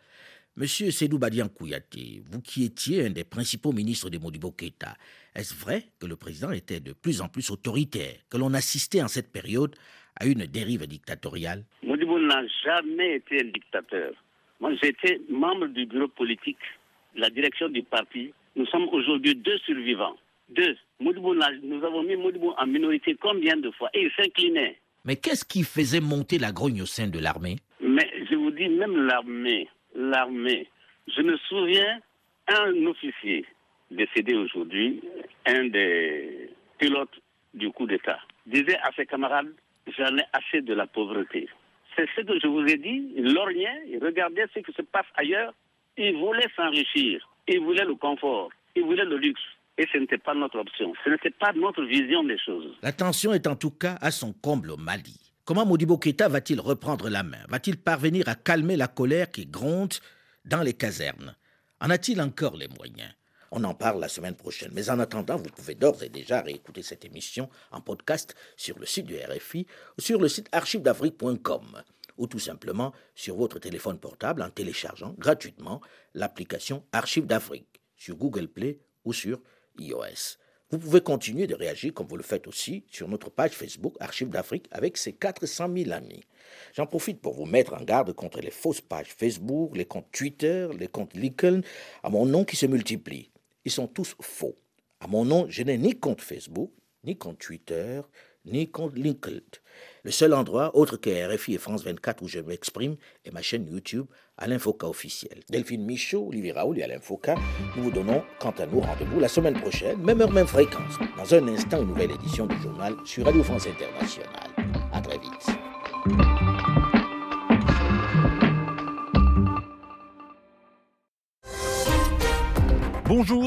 Monsieur 0.57 0.91
Sédou 0.91 1.19
Badian 1.19 1.49
Kouyaté, 1.49 2.23
vous 2.27 2.43
qui 2.43 2.65
étiez 2.65 3.07
un 3.07 3.11
des 3.11 3.25
principaux 3.25 3.73
ministres 3.73 4.11
de 4.11 4.19
Modibo 4.19 4.53
Keita, 4.53 4.95
est-ce 5.35 5.55
vrai 5.55 5.85
que 5.99 6.07
le 6.07 6.15
président 6.15 6.53
était 6.53 6.79
de 6.79 6.93
plus 6.93 7.23
en 7.23 7.29
plus 7.29 7.51
autoritaire, 7.51 8.17
que 8.31 8.37
l'on 8.37 8.53
assistait 8.55 9.03
en 9.03 9.09
cette 9.09 9.33
période 9.33 9.75
à 10.21 10.27
une 10.27 10.47
dérive 10.47 10.87
dictatoriale? 10.87 11.65
Modibo 11.83 12.21
n'a 12.21 12.47
jamais 12.65 13.17
été 13.17 13.41
un 13.41 13.51
dictateur. 13.51 14.13
Moi, 14.61 14.75
j'étais 14.81 15.21
membre 15.31 15.69
du 15.69 15.87
bureau 15.87 16.09
politique, 16.09 16.63
la 17.17 17.31
direction 17.31 17.69
du 17.71 17.83
parti. 17.83 18.33
Nous 18.55 18.67
sommes 18.67 18.89
aujourd'hui 18.93 19.35
deux 19.35 19.59
survivants. 19.59 20.17
Deux. 20.49 20.77
Modibo, 21.01 21.35
nous 21.35 21.85
avons 21.85 22.03
mis 22.03 22.17
Modibo 22.17 22.55
en 22.57 22.67
minorité 22.67 23.17
combien 23.21 23.57
de 23.57 23.71
fois? 23.73 23.91
Et 23.95 24.03
il 24.03 24.11
s'inclinait. 24.13 24.79
Mais 25.05 25.17
qu'est-ce 25.17 25.45
qui 25.45 25.63
faisait 25.63 26.01
monter 26.01 26.39
la 26.39 26.53
grogne 26.53 26.83
au 26.83 26.87
sein 26.87 27.09
de 27.09 27.19
l'armée? 27.19 27.57
Mais 27.81 28.11
je 28.31 28.35
vous 28.35 28.51
dis, 28.51 28.69
même 28.69 29.07
l'armée, 29.07 29.69
l'armée, 29.95 30.69
je 31.15 31.23
me 31.23 31.37
souviens, 31.49 32.01
un 32.49 32.87
officier 32.87 33.45
décédé 33.91 34.35
aujourd'hui, 34.35 35.03
un 35.47 35.67
des 35.67 36.51
pilotes 36.79 37.21
du 37.53 37.71
coup 37.71 37.87
d'État, 37.87 38.19
disait 38.47 38.79
à 38.83 38.91
ses 38.97 39.07
camarades, 39.07 39.53
j'en 39.97 40.17
ai 40.17 40.25
assez 40.33 40.63
de 40.63 40.75
la 40.75 40.87
pauvreté. 40.87 41.49
C'est 41.97 42.09
ce 42.17 42.23
que 42.23 42.39
je 42.41 42.47
vous 42.49 42.65
ai 42.67 42.77
dit, 42.77 43.13
il 43.15 43.33
lorgnait, 43.33 43.83
il 43.87 44.03
regardait 44.03 44.47
ce 44.55 44.61
qui 44.61 44.73
se 44.73 44.83
passe 44.83 45.07
ailleurs, 45.15 45.55
il 45.97 46.17
voulait 46.17 46.49
s'enrichir, 46.57 47.29
il 47.47 47.61
voulait 47.61 47.85
le 47.85 47.95
confort, 47.95 48.51
il 48.75 48.83
voulait 48.83 49.05
le 49.05 49.17
luxe. 49.17 49.43
Et 49.77 49.87
ce 49.93 49.99
n'était 49.99 50.19
pas 50.19 50.35
notre 50.35 50.59
option, 50.59 50.93
ce 51.05 51.11
n'était 51.11 51.31
pas 51.31 51.53
notre 51.53 51.83
vision 51.83 52.23
des 52.23 52.39
choses. 52.39 52.77
La 52.83 52.93
tension 52.93 53.33
est 53.33 53.47
en 53.47 53.57
tout 53.57 53.73
cas 53.73 53.97
à 54.01 54.11
son 54.11 54.33
comble 54.33 54.71
au 54.71 54.77
Mali. 54.77 55.19
Comment 55.45 55.67
Modibo 55.67 55.99
Keita 55.99 56.29
va-t-il 56.29 56.61
reprendre 56.61 57.11
la 57.11 57.23
main? 57.23 57.45
Va-t-il 57.49 57.77
parvenir 57.77 58.29
à 58.29 58.35
calmer 58.35 58.77
la 58.77 58.87
colère 58.87 59.31
qui 59.31 59.47
gronde 59.47 59.95
dans 60.45 60.63
les 60.63 60.75
casernes? 60.75 61.37
En 61.81 61.91
a-t-il 61.91 62.21
encore 62.23 62.57
les 62.57 62.69
moyens? 62.69 63.13
On 63.51 63.63
en 63.65 63.75
parle 63.75 64.01
la 64.01 64.09
semaine 64.09 64.37
prochaine. 64.37 64.71
Mais 64.73 64.91
en 64.91 64.99
attendant, 64.99 65.37
vous 65.37 65.51
pouvez 65.51 65.75
d'ores 65.75 66.03
et 66.03 66.09
déjà 66.09 66.41
réécouter 66.41 66.83
cette 66.83 67.05
émission 67.05 67.51
en 67.73 67.81
podcast 67.81 68.35
sur 68.57 68.79
le 68.79 68.87
site 68.87 69.07
du 69.07 69.17
RFI 69.17 69.67
ou 69.99 70.01
sur 70.01 70.21
le 70.21 70.29
site 70.29 70.49
archivedafrique.com 70.53 71.83
ou 72.17 72.27
tout 72.27 72.39
simplement 72.39 72.93
sur 73.15 73.37
votre 73.37 73.59
téléphone 73.59 73.99
portable 73.99 74.43
en 74.43 74.51
téléchargeant 74.51 75.15
gratuitement 75.19 75.81
l'application 76.15 76.85
Archives 76.93 77.27
d'Afrique 77.27 77.81
sur 77.97 78.17
Google 78.17 78.49
Play 78.49 78.79
ou 79.05 79.13
sur 79.13 79.41
iOS. 79.79 80.39
Vous 80.71 80.79
pouvez 80.79 81.01
continuer 81.01 81.47
de 81.47 81.55
réagir 81.55 81.93
comme 81.95 82.07
vous 82.07 82.17
le 82.17 82.23
faites 82.23 82.47
aussi 82.47 82.85
sur 82.91 83.09
notre 83.09 83.31
page 83.31 83.53
Facebook 83.53 83.95
Archives 84.01 84.31
d'Afrique 84.31 84.67
avec 84.71 84.97
ses 84.97 85.13
400 85.13 85.69
000 85.77 85.93
amis. 85.93 86.25
J'en 86.73 86.87
profite 86.87 87.21
pour 87.21 87.35
vous 87.35 87.47
mettre 87.47 87.75
en 87.75 87.85
garde 87.85 88.13
contre 88.13 88.41
les 88.41 88.51
fausses 88.51 88.81
pages 88.81 89.15
Facebook, 89.17 89.77
les 89.77 89.85
comptes 89.85 90.11
Twitter, 90.11 90.69
les 90.79 90.89
comptes 90.89 91.15
LinkedIn 91.15 91.61
à 92.03 92.11
mon 92.11 92.27
nom 92.27 92.45
qui 92.45 92.57
se 92.57 92.67
multiplient 92.67 93.31
ils 93.65 93.71
sont 93.71 93.87
tous 93.87 94.15
faux. 94.21 94.57
À 95.01 95.07
mon 95.07 95.25
nom, 95.25 95.47
je 95.49 95.63
n'ai 95.63 95.79
ni 95.79 95.99
compte 95.99 96.21
Facebook, 96.21 96.71
ni 97.05 97.17
compte 97.17 97.39
Twitter, 97.39 98.01
ni 98.45 98.69
compte 98.69 98.97
LinkedIn. 98.97 99.41
Le 100.05 100.11
seul 100.11 100.35
endroit, 100.35 100.77
autre 100.77 100.97
que 100.97 101.35
RFI 101.35 101.55
et 101.55 101.59
France 101.59 101.85
24 101.85 102.23
où 102.23 102.29
je 102.29 102.41
m'exprime, 102.41 102.97
est 103.25 103.31
ma 103.31 103.43
chaîne 103.43 103.67
YouTube 103.67 104.07
Alain 104.37 104.59
Foka 104.59 104.89
officiel. 104.89 105.41
Delphine 105.49 105.85
Michaud, 105.85 106.29
Olivier 106.29 106.53
Raoul 106.53 106.79
et 106.79 106.83
Alain 106.83 107.01
Foka, 107.01 107.37
nous 107.77 107.85
vous 107.85 107.91
donnons 107.91 108.23
quant 108.39 108.55
à 108.59 108.67
nous 108.67 108.81
rendez-vous 108.81 109.21
la 109.21 109.29
semaine 109.29 109.55
prochaine, 109.61 109.99
même 110.03 110.21
heure, 110.21 110.31
même 110.31 110.47
fréquence. 110.47 110.99
Dans 111.17 111.35
un 111.35 111.49
instant, 111.49 111.81
une 111.83 111.89
nouvelle 111.89 112.11
édition 112.11 112.47
du 112.47 112.57
journal 112.61 112.95
sur 113.05 113.25
Radio 113.25 113.43
France 113.43 113.67
Internationale. 113.67 114.51
À 114.93 115.01
très 115.01 115.19
vite. 115.19 116.45
Bonjour 123.07 123.43